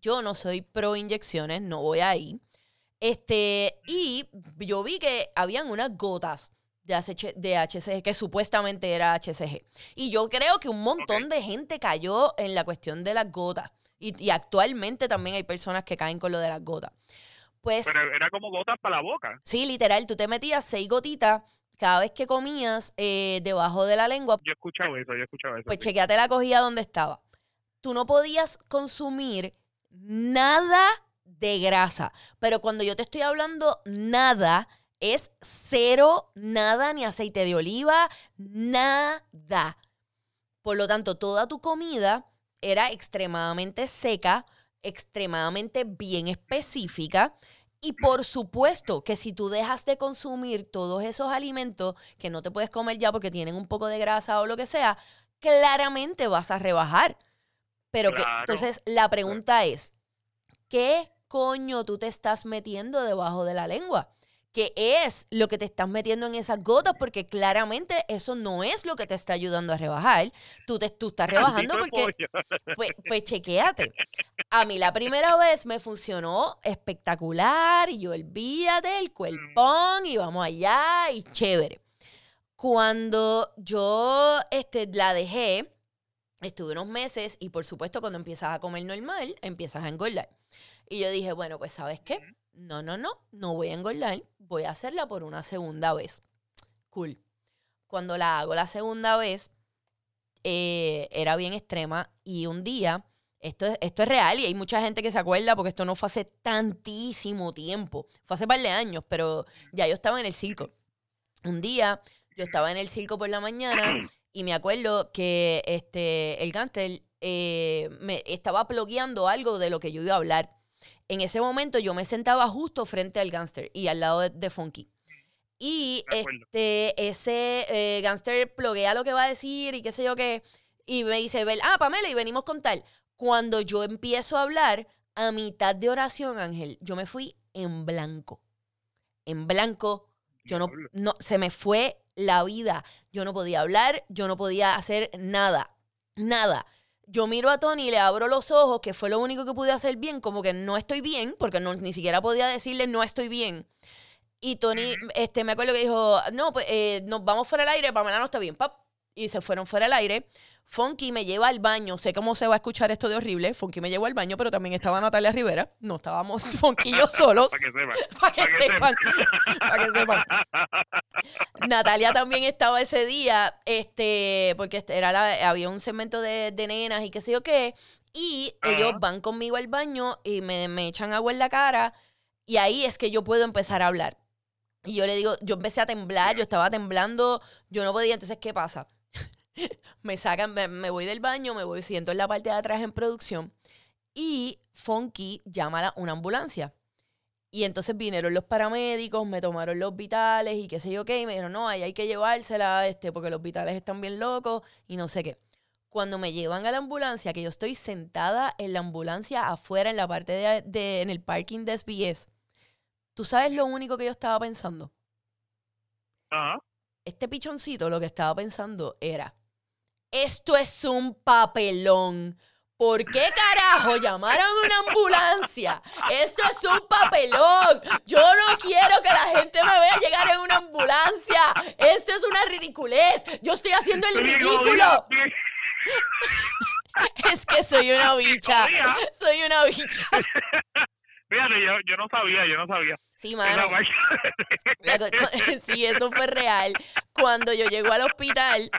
[0.00, 2.40] yo no soy pro inyecciones, no voy ahí.
[3.00, 4.28] Este, y
[4.58, 9.64] yo vi que habían unas gotas de, HC de HCG, que supuestamente era HCG.
[9.94, 13.72] Y yo creo que un montón de gente cayó en la cuestión de las gotas.
[13.98, 16.92] Y, y actualmente también hay personas que caen con lo de las gotas.
[17.60, 19.40] Pues Pero era como gotas para la boca.
[19.44, 21.42] sí, literal, tú te metías seis gotitas
[21.78, 24.38] cada vez que comías eh, debajo de la lengua.
[24.44, 25.64] Yo he escuchado eso, yo he escuchado eso.
[25.64, 25.88] Pues sí.
[25.88, 27.20] chequeate la cogida donde estaba.
[27.80, 29.54] Tú no podías consumir
[29.90, 30.88] nada
[31.24, 32.12] de grasa.
[32.38, 34.68] Pero cuando yo te estoy hablando nada,
[35.00, 39.78] es cero, nada, ni aceite de oliva, nada.
[40.62, 42.26] Por lo tanto, toda tu comida
[42.60, 44.44] era extremadamente seca,
[44.82, 47.34] extremadamente bien específica.
[47.80, 52.50] Y por supuesto que si tú dejas de consumir todos esos alimentos que no te
[52.50, 54.98] puedes comer ya porque tienen un poco de grasa o lo que sea,
[55.38, 57.16] claramente vas a rebajar.
[57.90, 59.94] Pero que, entonces la pregunta es,
[60.68, 64.10] ¿qué coño tú te estás metiendo debajo de la lengua?
[64.52, 68.84] qué es lo que te estás metiendo en esas gotas, porque claramente eso no es
[68.84, 70.32] lo que te está ayudando a rebajar.
[70.66, 72.06] Tú, te, tú estás rebajando porque,
[72.76, 73.92] pues, pues chequéate.
[74.50, 80.44] A mí la primera vez me funcionó espectacular y yo olvídate el cuerpón y vamos
[80.44, 81.80] allá y chévere.
[82.56, 85.72] Cuando yo este, la dejé,
[86.48, 90.30] estuve unos meses y por supuesto cuando empiezas a comer normal, empiezas a engordar.
[90.88, 92.20] Y yo dije, bueno, pues sabes qué,
[92.52, 96.22] no, no, no, no voy a engordar, voy a hacerla por una segunda vez.
[96.88, 97.18] Cool.
[97.86, 99.50] Cuando la hago la segunda vez,
[100.42, 103.04] eh, era bien extrema y un día,
[103.40, 105.94] esto es, esto es real y hay mucha gente que se acuerda porque esto no
[105.94, 110.32] fue hace tantísimo tiempo, fue hace par de años, pero ya yo estaba en el
[110.32, 110.70] circo.
[111.44, 112.00] Un día
[112.36, 117.02] yo estaba en el circo por la mañana y me acuerdo que este, el gánster
[117.20, 120.60] eh, me estaba bloqueando algo de lo que yo iba a hablar
[121.10, 124.88] en ese momento yo me sentaba justo frente al gangster y al lado de, Funky.
[125.58, 130.14] Y este, ese eh, gangster pluguea lo que va a decir y qué sé yo
[130.14, 130.44] qué.
[130.86, 132.84] Y me dice, ah, Pamela, y venimos con tal.
[133.16, 138.40] Cuando yo empiezo a hablar, a mitad de oración, Ángel, yo me fui en blanco.
[139.24, 140.06] En blanco,
[140.44, 142.84] yo no, no, se me fue la vida.
[143.12, 145.70] Yo no podía hablar, yo no podía hacer nada,
[146.16, 146.66] nada
[147.10, 149.72] yo miro a Tony y le abro los ojos, que fue lo único que pude
[149.72, 153.28] hacer bien, como que no estoy bien, porque no, ni siquiera podía decirle no estoy
[153.28, 153.66] bien.
[154.40, 157.92] Y Tony, este, me acuerdo que dijo, no, pues eh, nos vamos fuera del aire,
[157.92, 158.76] Pamela no está bien, pap.
[159.20, 160.26] Y se fueron fuera del aire.
[160.64, 161.98] Funky me lleva al baño.
[161.98, 163.52] Sé cómo se va a escuchar esto de horrible.
[163.52, 165.68] Funky me llevó al baño, pero también estaba Natalia Rivera.
[165.80, 167.50] No estábamos Funky y yo solos.
[167.50, 167.98] Para que sepan.
[168.18, 168.94] Para que, sepan.
[169.58, 170.24] Para que sepan.
[171.68, 177.04] Natalia también estaba ese día, este, porque este, era la, había un segmento de, nenas
[177.04, 177.74] y qué sé yo qué.
[178.14, 181.92] Y ellos van conmigo al baño y me, me echan agua en la cara.
[182.46, 184.16] Y ahí es que yo puedo empezar a hablar.
[184.84, 188.14] Y yo le digo, yo empecé a temblar, yo estaba temblando, yo no podía.
[188.14, 188.88] Entonces, ¿qué pasa?
[190.02, 192.92] me sacan, me, voy del baño, me voy, siento en la parte de atrás en
[192.92, 193.52] producción
[194.14, 196.74] y Funky llama a una ambulancia.
[197.52, 201.26] Y entonces vinieron los paramédicos, me tomaron los vitales y qué sé yo qué, y
[201.26, 204.96] me dijeron, no, ahí hay que llevársela, este, porque los vitales están bien locos y
[204.96, 205.38] no sé qué.
[205.88, 209.96] Cuando me llevan a la ambulancia, que yo estoy sentada en la ambulancia afuera en
[209.96, 212.28] la parte de, en el parking de SBS,
[213.14, 214.92] ¿tú sabes lo único que yo estaba pensando?
[217.04, 219.34] Este pichoncito lo que estaba pensando era,
[220.10, 222.36] esto es un papelón.
[222.76, 225.82] ¿Por qué carajo llamaron una ambulancia?
[226.10, 227.82] Esto es un papelón.
[228.06, 231.40] Yo no quiero que la gente me vea llegar en una ambulancia.
[231.76, 233.22] Esto es una ridiculez.
[233.42, 235.06] Yo estoy haciendo el ridículo.
[237.30, 238.66] es que soy una bicha.
[239.12, 240.00] Soy una bicha.
[241.28, 242.96] Fíjate, yo, yo no sabía, yo no sabía.
[243.16, 243.68] Sí, mano.
[245.60, 246.72] sí, eso fue real.
[247.12, 248.70] Cuando yo llego al hospital,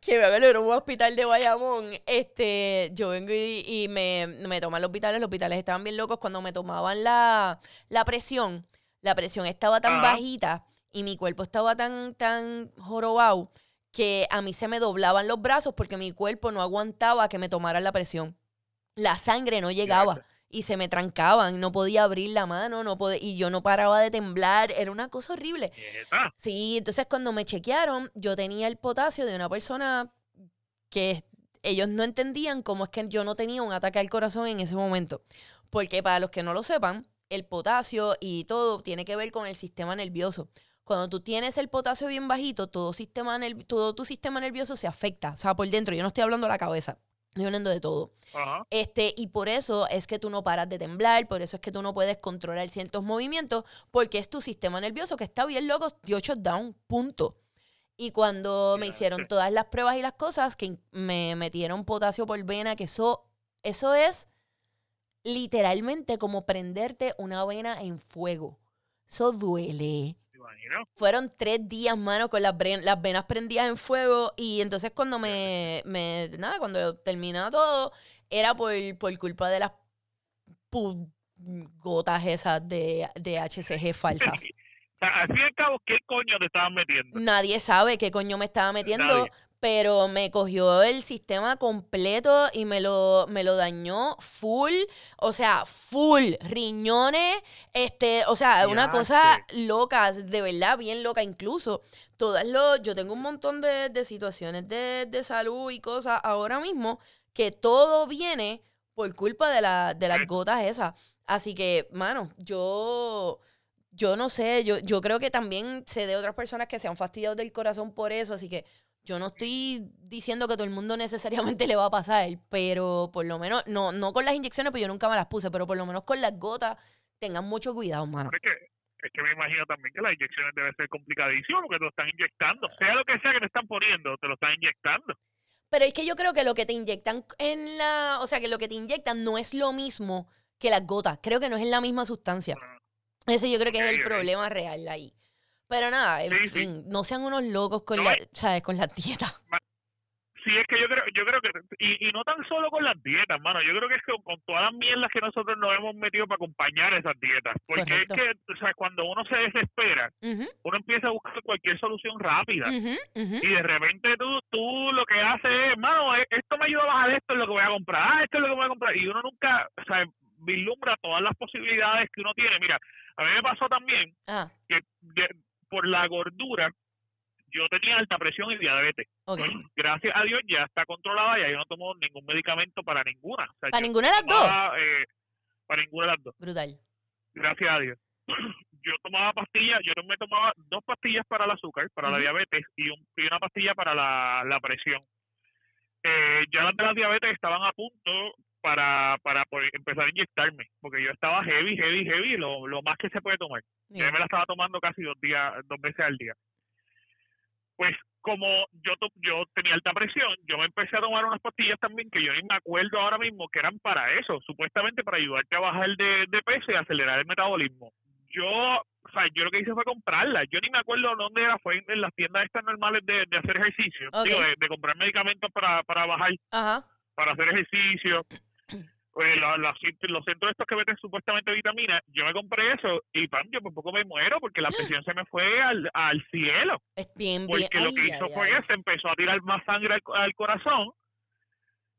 [0.00, 5.20] que era un hospital de Bayamón, este, yo vengo y, me, me, toman los hospitales,
[5.20, 7.58] los hospitales estaban bien locos cuando me tomaban la,
[8.06, 8.66] presión,
[9.00, 13.50] la presión estaba tan bajita y mi cuerpo estaba tan, tan jorobado
[13.90, 17.48] que a mí se me doblaban los brazos porque mi cuerpo no aguantaba que me
[17.48, 18.36] tomaran la presión.
[18.94, 23.18] La sangre no llegaba y se me trancaban, no podía abrir la mano, no podía,
[23.20, 25.72] y yo no paraba de temblar, era una cosa horrible.
[26.38, 30.10] Sí, entonces cuando me chequearon, yo tenía el potasio de una persona
[30.88, 31.24] que
[31.62, 34.74] ellos no entendían cómo es que yo no tenía un ataque al corazón en ese
[34.74, 35.22] momento.
[35.70, 39.46] Porque para los que no lo sepan, el potasio y todo tiene que ver con
[39.46, 40.48] el sistema nervioso.
[40.84, 45.32] Cuando tú tienes el potasio bien bajito, todo, sistema todo tu sistema nervioso se afecta,
[45.32, 45.94] o sea, por dentro.
[45.94, 46.98] Yo no estoy hablando de la cabeza.
[47.46, 48.12] Hablando de todo.
[48.70, 51.72] Este, y por eso es que tú no paras de temblar, por eso es que
[51.72, 55.88] tú no puedes controlar ciertos movimientos, porque es tu sistema nervioso que está bien loco,
[56.02, 57.36] dio down, punto.
[57.96, 62.42] Y cuando me hicieron todas las pruebas y las cosas, que me metieron potasio por
[62.44, 63.24] vena, que eso,
[63.62, 64.28] eso es
[65.24, 68.58] literalmente como prenderte una vena en fuego.
[69.08, 70.16] Eso duele.
[70.96, 74.32] Fueron tres días, mano, con las, las venas prendidas en fuego.
[74.36, 77.92] Y entonces cuando me, me nada, cuando terminaba todo,
[78.30, 79.72] era por, por culpa de las
[81.80, 84.44] gotas esas de, de HCG falsas.
[85.00, 87.20] Así de cabo, ¿qué coño te estaban metiendo?
[87.20, 89.28] Nadie sabe qué coño me estaba metiendo
[89.60, 94.72] pero me cogió el sistema completo y me lo, me lo dañó full,
[95.18, 97.42] o sea, full, riñones,
[97.72, 101.82] este, o sea, una cosa loca, de verdad, bien loca, incluso.
[102.16, 107.00] Todas los, yo tengo un montón de, situaciones de, de, salud y cosas ahora mismo
[107.32, 108.62] que todo viene
[108.94, 110.94] por culpa de, la, de las gotas esas.
[111.26, 113.40] Así que, mano, yo
[113.98, 116.96] yo no sé, yo, yo creo que también sé de otras personas que se han
[116.96, 118.64] fastidiado del corazón por eso, así que
[119.08, 120.96] yo no estoy diciendo que todo el mundo
[121.56, 124.82] necesariamente le va a pasar, pero por lo menos, no, no con las inyecciones, pues
[124.82, 126.76] yo nunca me las puse, pero por lo menos con las gotas,
[127.18, 128.30] tengan mucho cuidado, mano.
[128.32, 128.50] Es que,
[129.06, 132.08] es que me imagino también que las inyecciones deben ser complicadísimas porque te lo están
[132.08, 132.68] inyectando.
[132.78, 135.14] Sea lo que sea que te están poniendo, te lo están inyectando.
[135.70, 138.48] Pero es que yo creo que lo que te inyectan en la, o sea, que
[138.48, 140.28] lo que te inyectan no es lo mismo
[140.58, 141.18] que las gotas.
[141.22, 142.56] Creo que no es la misma sustancia.
[143.26, 145.12] Ese yo creo que es el problema real ahí.
[145.68, 146.58] Pero nada, en Sí, sí.
[146.60, 148.28] fin, no sean unos locos con No, la, eh.
[148.32, 148.62] ¿sabes?
[148.62, 149.34] Con las dietas.
[150.44, 152.94] Sí, es que yo creo, yo creo que, y, y no tan solo con las
[153.02, 155.94] dietas, mano, yo creo que es con, con todas las mierdas que nosotros nos hemos
[155.96, 157.54] metido para acompañar esas dietas.
[157.66, 158.14] Porque Correcto.
[158.14, 162.66] es que, o sea, cuando uno se desespera, uno empieza a buscar cualquier solución rápida.
[162.72, 166.86] Y de repente tú, tú lo que haces es, mano, eh, esto me ayuda a
[166.86, 168.68] bajar esto es lo que voy a comprar, ah, esto es lo que voy a
[168.68, 168.96] comprar.
[168.96, 170.06] Y uno nunca, o sea,
[170.38, 172.58] vislumbra todas las posibilidades que uno tiene.
[172.60, 172.78] Mira,
[173.18, 175.34] a mí me pasó también Ah, que de-
[175.68, 176.70] por la gordura
[177.50, 179.08] yo tenía alta presión y diabetes.
[179.76, 183.44] Gracias a Dios ya está controlada y yo no tomo ningún medicamento para ninguna.
[183.44, 184.50] O sea, ¿Para ninguna de las dos?
[184.78, 185.04] eh,
[185.66, 186.78] para ninguna de las dos, Brutal.
[187.34, 187.98] gracias a Dios.
[188.80, 192.88] Yo tomaba pastillas, yo me tomaba dos pastillas para el azúcar, para la diabetes y,
[192.88, 195.02] un- y una pastilla para la, la presión.
[196.04, 198.34] Eh, ya las de la diabetes estaban a punto
[198.68, 202.98] para, para poder empezar a inyectarme, porque yo estaba heavy, heavy, heavy, lo, lo más
[202.98, 203.62] que se puede tomar.
[203.88, 206.34] Yo me la estaba tomando casi dos días, dos veces al día.
[207.76, 208.46] Pues como
[208.84, 208.92] yo
[209.22, 212.42] yo tenía alta presión, yo me empecé a tomar unas pastillas también que yo ni
[212.42, 216.42] me acuerdo ahora mismo que eran para eso, supuestamente para ayudarte a bajar de, de
[216.42, 217.90] peso y acelerar el metabolismo.
[218.30, 220.46] Yo, o sea, yo lo que hice fue comprarlas.
[220.50, 223.38] Yo ni me acuerdo dónde era, fue en, en las tiendas estas normales de, de
[223.38, 226.84] hacer ejercicio, digo, de, de comprar medicamentos para, para bajar, Ajá.
[227.14, 228.26] para hacer ejercicio.
[229.12, 229.36] Pues
[229.80, 233.60] cent- los centros estos que venden supuestamente vitaminas, yo me compré eso y pam, yo
[233.60, 236.80] por poco me muero porque la presión se me fue al, al cielo.
[236.94, 237.62] Es bien, bien.
[237.62, 240.02] Porque lo ay, que hizo ay, fue que se empezó a tirar más sangre al,
[240.14, 240.90] al corazón,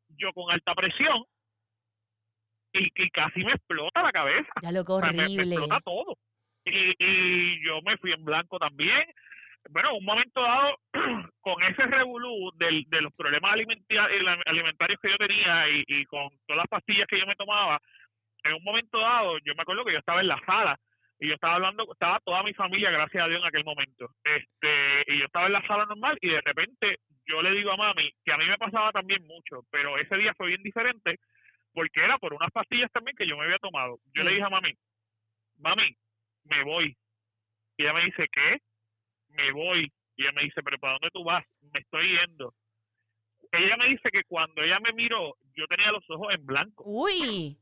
[0.10, 1.24] yo con alta presión,
[2.74, 4.50] y, y casi me explota la cabeza.
[4.62, 5.56] Ya lo O sea, me, me horrible.
[5.56, 6.18] explota todo.
[6.66, 9.04] Y, y yo me fui en blanco también.
[9.70, 10.78] Bueno, un momento dado,
[11.42, 16.30] con ese revolú del, de los problemas el- alimentarios que yo tenía y, y con
[16.48, 17.80] todas las pastillas que yo me tomaba,
[18.44, 20.78] en un momento dado, yo me acuerdo que yo estaba en la sala
[21.20, 24.10] y yo estaba hablando, estaba toda mi familia, gracias a Dios, en aquel momento.
[24.24, 26.98] este Y yo estaba en la sala normal y de repente
[27.28, 30.34] yo le digo a mami que a mí me pasaba también mucho, pero ese día
[30.36, 31.18] fue bien diferente
[31.74, 33.98] porque era por unas pastillas también que yo me había tomado.
[34.16, 34.74] Yo le dije a mami,
[35.58, 35.96] mami,
[36.46, 36.96] me voy.
[37.78, 38.60] Y ella me dice, ¿qué?
[39.30, 39.92] Me voy.
[40.16, 41.46] Y ella me dice, ¿pero para dónde tú vas?
[41.74, 42.54] Me estoy yendo.
[43.52, 47.58] Ella me dice que cuando ella me miró, yo tenía los ojos en blanco, Uy.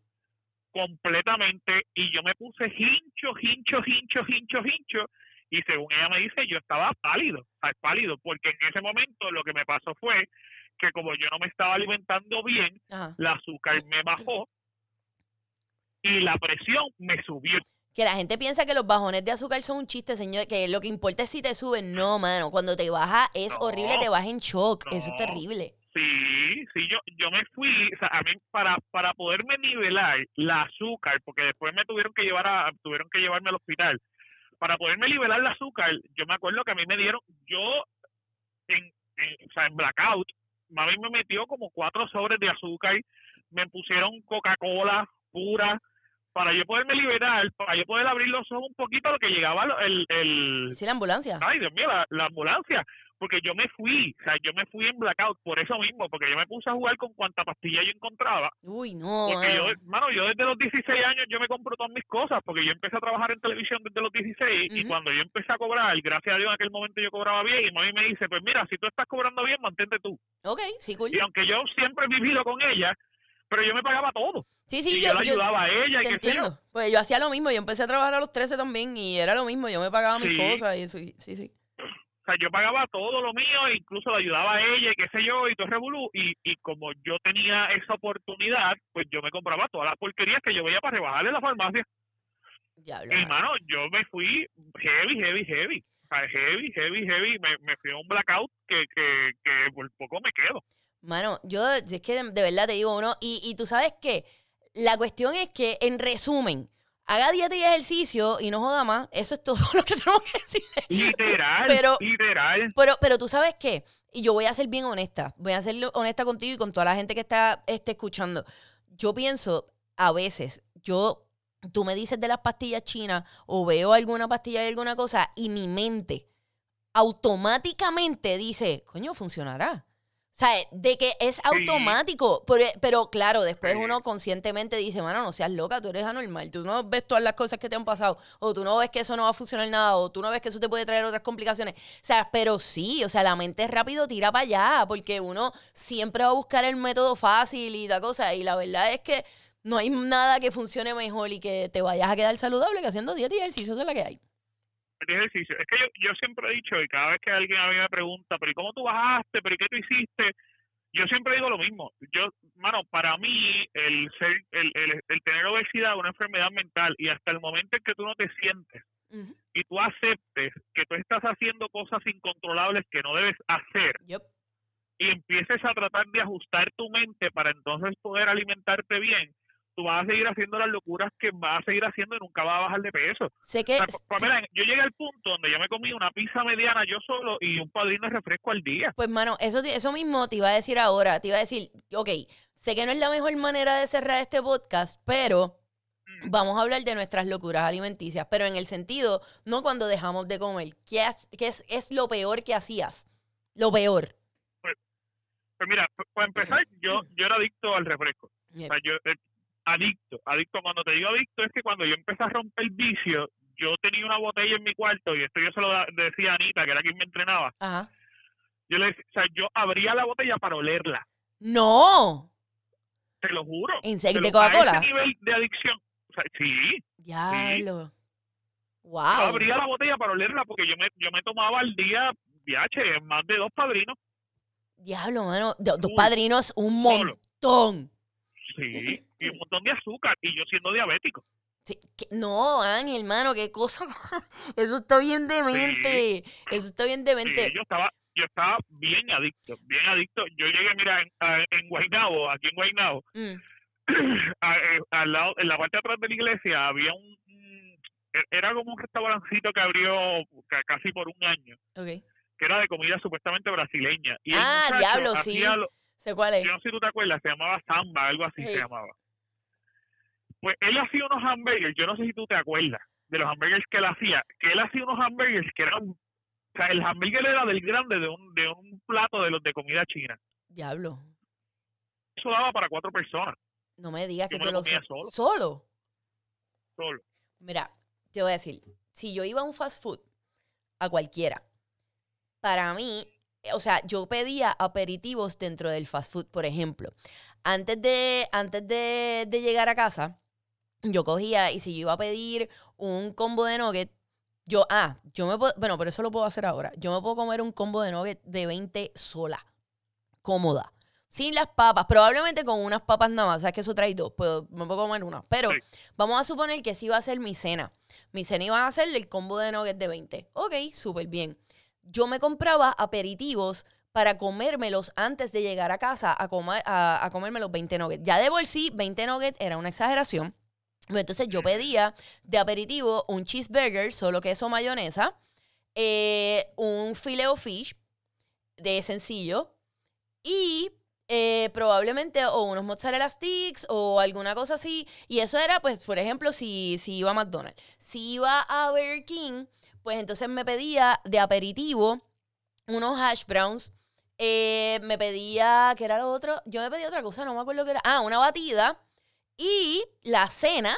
[0.72, 5.06] completamente, y yo me puse hincho, hincho, hincho, hincho, hincho,
[5.50, 7.46] y según ella me dice, yo estaba pálido,
[7.80, 10.28] pálido, porque en ese momento lo que me pasó fue
[10.78, 13.16] que como yo no me estaba alimentando bien, Ajá.
[13.18, 14.50] la azúcar me bajó
[16.04, 17.60] y la presión me subió.
[17.98, 20.46] Que la gente piensa que los bajones de azúcar son un chiste, señor.
[20.46, 21.94] Que lo que importa es si te suben.
[21.94, 22.52] No, mano.
[22.52, 24.86] Cuando te baja es No, horrible, te vas en shock.
[24.92, 25.74] Eso es terrible.
[25.96, 30.62] Sí, sí, yo, yo me fui, o sea, a mí para, para poderme nivelar la
[30.62, 34.00] azúcar, porque después me tuvieron que llevar a, tuvieron que llevarme al hospital,
[34.60, 37.84] para poderme nivelar la azúcar, yo me acuerdo que a mí me dieron, yo
[38.68, 40.28] en, en, o sea, en blackout,
[40.70, 43.02] mami me metió como cuatro sobres de azúcar,
[43.50, 45.82] me pusieron Coca-Cola pura,
[46.38, 49.30] para yo poderme liberar, para yo poder abrir los ojos un poquito a lo que
[49.30, 51.40] llegaba el, el, Sí, la ambulancia.
[51.42, 52.86] ay Dios mío, la, la ambulancia,
[53.18, 56.30] porque yo me fui, o sea, yo me fui en blackout por eso mismo, porque
[56.30, 59.26] yo me puse a jugar con cuanta pastilla yo encontraba, Uy, no.
[59.34, 59.80] porque yo, mano.
[59.86, 62.98] mano, yo desde los 16 años yo me compro todas mis cosas, porque yo empecé
[62.98, 64.88] a trabajar en televisión desde los 16 y Ujú.
[64.90, 67.72] cuando yo empecé a cobrar, gracias a Dios en aquel momento yo cobraba bien y
[67.72, 70.14] mami me dice, pues mira, si tú estás cobrando bien, mantente tú.
[70.44, 71.10] Ok, sí, cool.
[71.12, 72.94] Y aunque yo siempre he vivido con ella,
[73.50, 74.46] pero yo me pagaba todo.
[74.68, 76.16] Sí, sí, y yo, yo, la yo ayudaba a ella y te qué sé yo.
[76.44, 76.60] entiendo.
[76.72, 77.50] Pues yo hacía lo mismo.
[77.52, 79.70] Yo empecé a trabajar a los 13 también y era lo mismo.
[79.70, 80.38] Yo me pagaba mis Sí.
[80.38, 80.98] cosas y eso.
[81.00, 81.52] y- Sí, sí.
[81.80, 85.24] O sea, yo pagaba todo lo mío, incluso la ayudaba a ella y qué sé
[85.24, 86.10] yo, y todo revolú.
[86.14, 90.54] Y, y como yo tenía esa oportunidad, pues yo me compraba todas las porquerías que
[90.54, 91.86] yo veía para rebajarle la farmacia.
[92.76, 93.14] Diablo.
[93.14, 93.30] Y, mano.
[93.30, 94.46] mano, yo me fui
[94.80, 95.84] heavy, heavy, heavy.
[96.04, 97.40] O sea, heavy, heavy, heavy.
[97.40, 100.62] Me, me fui a un blackout que, que, que por poco me quedo.
[101.08, 104.26] Mano, yo es que de, de verdad te digo uno, y, y tú sabes que
[104.74, 106.70] la cuestión es que, en resumen,
[107.06, 110.40] haga dieta y ejercicio y no joda más, eso es todo lo que tenemos que
[110.40, 110.64] decir.
[110.90, 112.74] Literal, Pero- literal.
[112.76, 115.76] Pero, pero tú sabes qué, y yo voy a ser bien honesta, voy a ser
[115.94, 118.44] honesta contigo y con toda la gente que está este, escuchando.
[118.90, 121.26] Yo pienso, a veces, yo,
[121.72, 125.48] tú me dices de las pastillas chinas o veo alguna pastilla y alguna cosa y
[125.48, 126.28] mi mente
[126.94, 129.86] automáticamente dice, coño, funcionará.
[130.38, 132.44] O sea, de que es automático.
[132.46, 133.80] Pero, pero claro, después Sí.
[133.80, 136.52] uno conscientemente dice, mano, no seas loca, tú eres anormal.
[136.52, 138.20] Tú no ves todas las cosas que te han pasado.
[138.38, 139.96] O tú no ves que eso no va a funcionar nada.
[139.98, 141.74] O tú no ves que eso te puede traer otras complicaciones.
[141.74, 144.86] O sea, pero sí, o sea, la mente rápido tira para allá.
[144.88, 148.36] Porque uno siempre va a buscar el método fácil y la cosa.
[148.36, 149.26] Y la verdad es que
[149.64, 153.16] no hay nada que funcione mejor y que te vayas a quedar saludable que haciendo
[153.16, 153.74] dieta y ejercicio.
[153.74, 154.22] Eso es la que hay.
[155.06, 155.58] De ejercicio.
[155.58, 157.90] Es que yo, yo siempre he dicho, y cada vez que alguien a mí me
[157.90, 159.42] pregunta, pero ¿y cómo tú bajaste?
[159.42, 160.32] ¿Pero y qué tú hiciste?
[160.94, 161.92] Yo siempre digo lo mismo.
[162.14, 166.96] Yo, mano, para mí, el ser, el, el, el tener obesidad es una enfermedad mental
[166.98, 168.84] y hasta el momento en que tú no te sientes
[169.54, 173.96] y tú aceptes que tú estás haciendo cosas incontrolables que no debes hacer
[175.00, 179.32] y empieces a tratar de ajustar tu mente para entonces poder alimentarte bien,
[179.78, 182.58] tú vas a seguir haciendo las locuras que vas a seguir haciendo y nunca vas
[182.58, 183.32] a bajar de peso.
[183.42, 183.78] Sé O que...
[183.78, 186.98] sea, Pa- Pamela, yo llegué al punto donde yo me comí una pizza mediana yo
[187.06, 188.92] solo y un padrino de refresco al día.
[188.96, 191.20] Pues, mano, eso, eso mismo te iba a decir ahora.
[191.20, 192.10] Te iba a decir, ok,
[192.56, 195.56] sé que no es la mejor manera de cerrar este podcast, pero
[196.24, 196.32] Mm.
[196.32, 198.26] vamos a hablar de nuestras locuras alimenticias.
[198.32, 200.70] Pero en el sentido, no cuando dejamos de comer.
[200.90, 203.08] ¿Qué, has- qué es, es lo peor que hacías?
[203.54, 204.16] Lo peor.
[204.62, 204.76] Pues
[205.70, 208.32] mira, p- para empezar, yo yo era adicto al refresco.
[208.56, 209.16] O sea, yo, eh,
[209.74, 210.62] adicto, adicto.
[210.62, 214.06] Cuando te digo adicto es que cuando yo empecé a romper el vicio, yo tenía
[214.06, 216.82] una botella en mi cuarto y esto yo se lo decía a Anita, que era
[216.82, 217.54] quien me entrenaba.
[217.60, 217.90] Ajá.
[218.70, 221.06] Yo le decía, o sea, yo abría la botella para olerla.
[221.40, 222.30] ¡No!
[223.20, 223.74] Te lo juro.
[223.84, 224.22] ¿En serio?
[224.22, 224.72] ¿De Coca-Cola?
[224.78, 225.78] ese nivel de adicción.
[226.10, 226.78] O sea, sí.
[226.98, 227.92] Diablo.
[228.84, 229.02] Yo Wow.
[229.02, 232.12] abría la botella para olerla porque yo me, yo me tomaba al día,
[232.46, 233.98] viaje, más de dos padrinos.
[234.78, 235.56] Diablo, mano.
[235.60, 237.18] Do- dos padrinos, un solo.
[237.42, 237.90] montón.
[238.56, 239.04] Sí.
[239.20, 240.16] Y un montón de azúcar.
[240.22, 241.24] Y yo siendo diabético.
[241.66, 243.86] Sí, que- no, Ángel, hermano, qué cosa.
[244.56, 246.24] Eso está bien demente.
[246.52, 247.46] Eso está bien demente.
[247.46, 250.26] Sí, yo estaba yo estaba bien adicto, bien adicto.
[250.38, 251.12] Yo llegué, mira, en,
[251.52, 253.36] en Guaynabo, aquí en Guaynabo, Mm,
[253.88, 257.18] eh, al lado, en la parte de atrás de la iglesia había un,
[258.32, 259.96] era como un restaurancito que abrió
[260.48, 262.02] ca- casi por un año, que
[262.46, 264.18] era de comida supuestamente brasileña.
[264.24, 265.44] Y Ah, diablo, sí.
[265.44, 266.44] lo- Sé cuál es.
[266.44, 268.50] yo no sé si tú te acuerdas, se llamaba Samba, algo así Sí.
[268.50, 268.90] se llamaba.
[270.42, 273.64] Pues él hacía unos hamburgers, yo no sé si tú te acuerdas de los hamburgers
[273.70, 275.98] que él hacía, que él hacía unos hamburgers que eran, o
[276.56, 279.86] sea, el hamburger era del grande de un, de un plato de los de comida
[279.86, 280.20] china.
[280.50, 281.00] Diablo.
[282.16, 283.36] Eso daba para cuatro personas,
[283.78, 285.12] No me digas Yo que me te lo comía so- solo.
[285.12, 285.66] ¿Solo?
[286.76, 287.02] solo.
[287.40, 287.72] Mira,
[288.12, 288.62] te voy a decir,
[288.92, 290.00] si yo iba a un fast food,
[290.80, 291.42] a cualquiera,
[292.42, 293.08] para mí,
[293.44, 296.92] eh, o sea, yo pedía aperitivos dentro del fast food, por ejemplo.
[297.44, 300.20] Antes de, antes de, de llegar a casa,
[300.84, 303.92] yo cogía y si yo iba a pedir un combo de nugget,
[304.46, 306.72] yo, ah, yo me puedo, bueno, pero eso lo puedo hacer ahora.
[306.78, 309.46] Yo me puedo comer un combo de nugget de 20 sola,
[310.22, 310.72] cómoda.
[311.10, 314.46] Sin las papas, probablemente con unas papas nada más, sabes que eso trae dos, pero
[314.52, 315.24] me puedo comer una.
[315.24, 315.58] Pero Sí.
[315.96, 317.72] vamos a suponer que sí va a ser mi cena.
[318.12, 320.30] Mi cena iba a ser el combo de nuggets de 20.
[320.34, 321.38] Ok, súper bien.
[321.84, 327.10] Yo me compraba aperitivos para comérmelos antes de llegar a casa a, comer, a, a
[327.10, 328.04] comerme los 20 nuggets.
[328.04, 330.36] Ya de por sí, 20 nuggets era una exageración.
[330.88, 335.16] Pues Entonces yo pedía de aperitivo un cheeseburger, solo queso mayonesa,
[335.76, 337.76] eh, un filet o fish
[338.58, 339.54] de sencillo
[340.24, 340.72] y
[341.10, 344.88] eh, probablemente o unos mozzarella sticks o alguna cosa así.
[345.08, 347.62] Y eso era, pues, por ejemplo, si, si iba a McDonald's.
[347.80, 349.46] Si iba a Burger King,
[349.84, 352.02] pues entonces me pedía de aperitivo
[352.68, 353.74] unos hash browns.
[354.18, 356.42] eh, me pedía, ¿qué era lo otro?
[356.46, 357.82] Yo me pedía otra cosa, no me acuerdo qué era.
[357.86, 358.82] Ah, una batida.
[359.38, 360.76] Y la cena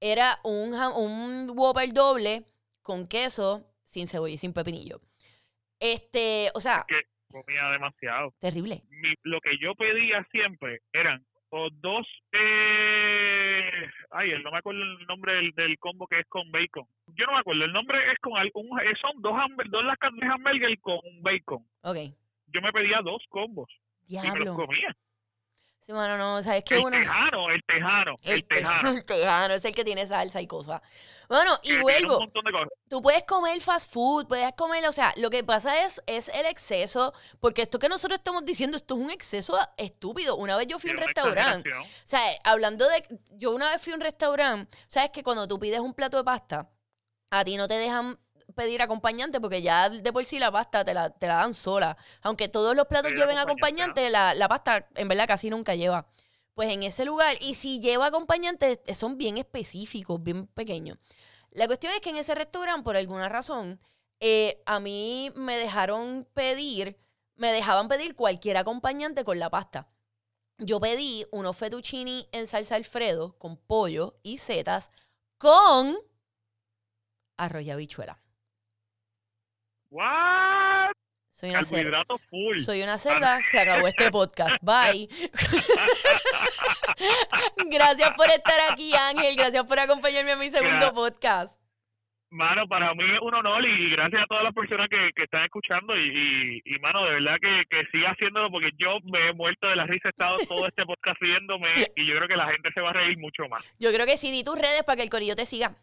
[0.00, 2.44] era un, un Whopper doble
[2.82, 5.00] con queso, sin cebolla y sin pepinillo.
[5.78, 7.00] Este, o sea, Que
[7.30, 8.34] comía demasiado.
[8.40, 8.82] terrible.
[8.88, 13.70] Mi- lo que yo pedía siempre eran o dos, eh,
[14.10, 16.86] ay, no me acuerdo el nombre del, del combo que es con bacon.
[17.08, 19.34] Yo no me acuerdo, el nombre es con algún, eh, son dos,
[19.68, 21.66] dos latas de hamburger con bacon.
[21.82, 21.96] Ok.
[22.52, 23.68] Yo me pedía dos combos
[24.08, 24.54] y me los Diablo.
[24.56, 24.96] comía.
[25.80, 26.98] Sí, mano, no, o sea, es que El uno...
[26.98, 28.90] tejano, el tejano, el, El, te- tejano.
[28.98, 30.82] el tejano es el que tiene salsa y cosas.
[31.28, 32.20] Bueno, y que vuelvo.
[32.88, 36.44] Tú puedes comer fast food, puedes comer, o sea, lo que pasa es, es el
[36.46, 40.36] exceso, porque esto que nosotros estamos diciendo, esto es un exceso estúpido.
[40.36, 43.92] Una vez yo fui a un restaurante, o sea, hablando de, yo una vez fui
[43.92, 46.68] a un restaurante, sabes que cuando tú pides un plato de pasta,
[47.30, 48.18] a ti no te dejan
[48.60, 51.96] pedir acompañante porque ya de por sí la pasta te la, te la dan sola.
[52.22, 56.06] Aunque todos los platos lleven acompañante, acompañante, la, la pasta en verdad casi nunca lleva.
[56.54, 60.98] pues en ese lugar, y si lleva acompañantes, eh, son bien específicos, bien pequeños.
[61.52, 63.80] La cuestión es que en ese restaurante, por alguna razón,
[64.20, 66.98] eh, a mí me dejaron pedir,
[67.36, 69.88] me dejaban pedir cualquier acompañante con la pasta.
[70.58, 74.90] Yo pedí unos fettuccini en salsa alfredo con pollo y setas
[75.38, 75.96] con
[77.38, 78.19] arroz y habichuela.
[79.90, 80.92] ¿What?
[81.30, 82.04] Soy una cerda.
[82.28, 82.58] Full.
[82.58, 83.40] Soy una cerda.
[83.50, 84.62] Se acabó este podcast.
[84.62, 85.08] Bye.
[87.70, 89.36] Gracias por estar aquí, Ángel.
[89.36, 91.58] Gracias por acompañarme a mi segundo podcast.
[92.32, 95.42] Mano, para mí es un honor y gracias a todas las personas que, que están
[95.42, 99.32] escuchando y, y, y, mano, de verdad que, que siga haciéndolo porque yo me he
[99.32, 102.46] muerto de la risa, he estado todo este podcast riéndome y yo creo que la
[102.46, 103.68] gente se va a reír mucho más.
[103.80, 105.74] Yo creo que sí, di tus redes para que el corillo te siga.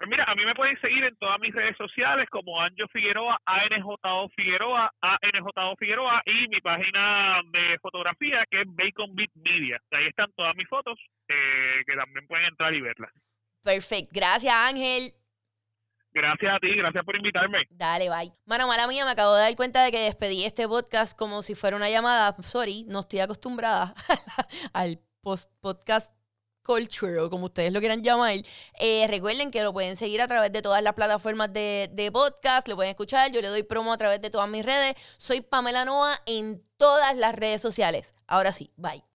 [0.00, 3.38] Pues mira, a mí me pueden seguir en todas mis redes sociales como Anjo Figueroa,
[3.44, 9.78] ANJO Figueroa, ANJO Figueroa y mi página de fotografía que es Bacon Beat Media.
[9.90, 10.98] Ahí están todas mis fotos
[11.28, 13.12] eh, que también pueden entrar y verlas.
[13.62, 14.12] Perfecto.
[14.14, 15.12] Gracias, Ángel.
[16.14, 17.66] Gracias a ti, gracias por invitarme.
[17.68, 18.32] Dale, bye.
[18.46, 21.54] Mano, mala mía, me acabo de dar cuenta de que despedí este podcast como si
[21.54, 22.32] fuera una llamada.
[22.40, 23.92] Sorry, no estoy acostumbrada
[24.72, 26.10] al post podcast
[26.62, 28.34] culture o como ustedes lo quieran llamar.
[28.78, 32.68] Eh, recuerden que lo pueden seguir a través de todas las plataformas de, de podcast,
[32.68, 33.32] lo pueden escuchar.
[33.32, 34.94] Yo le doy promo a través de todas mis redes.
[35.18, 38.14] Soy Pamela Noa en todas las redes sociales.
[38.26, 39.04] Ahora sí, bye.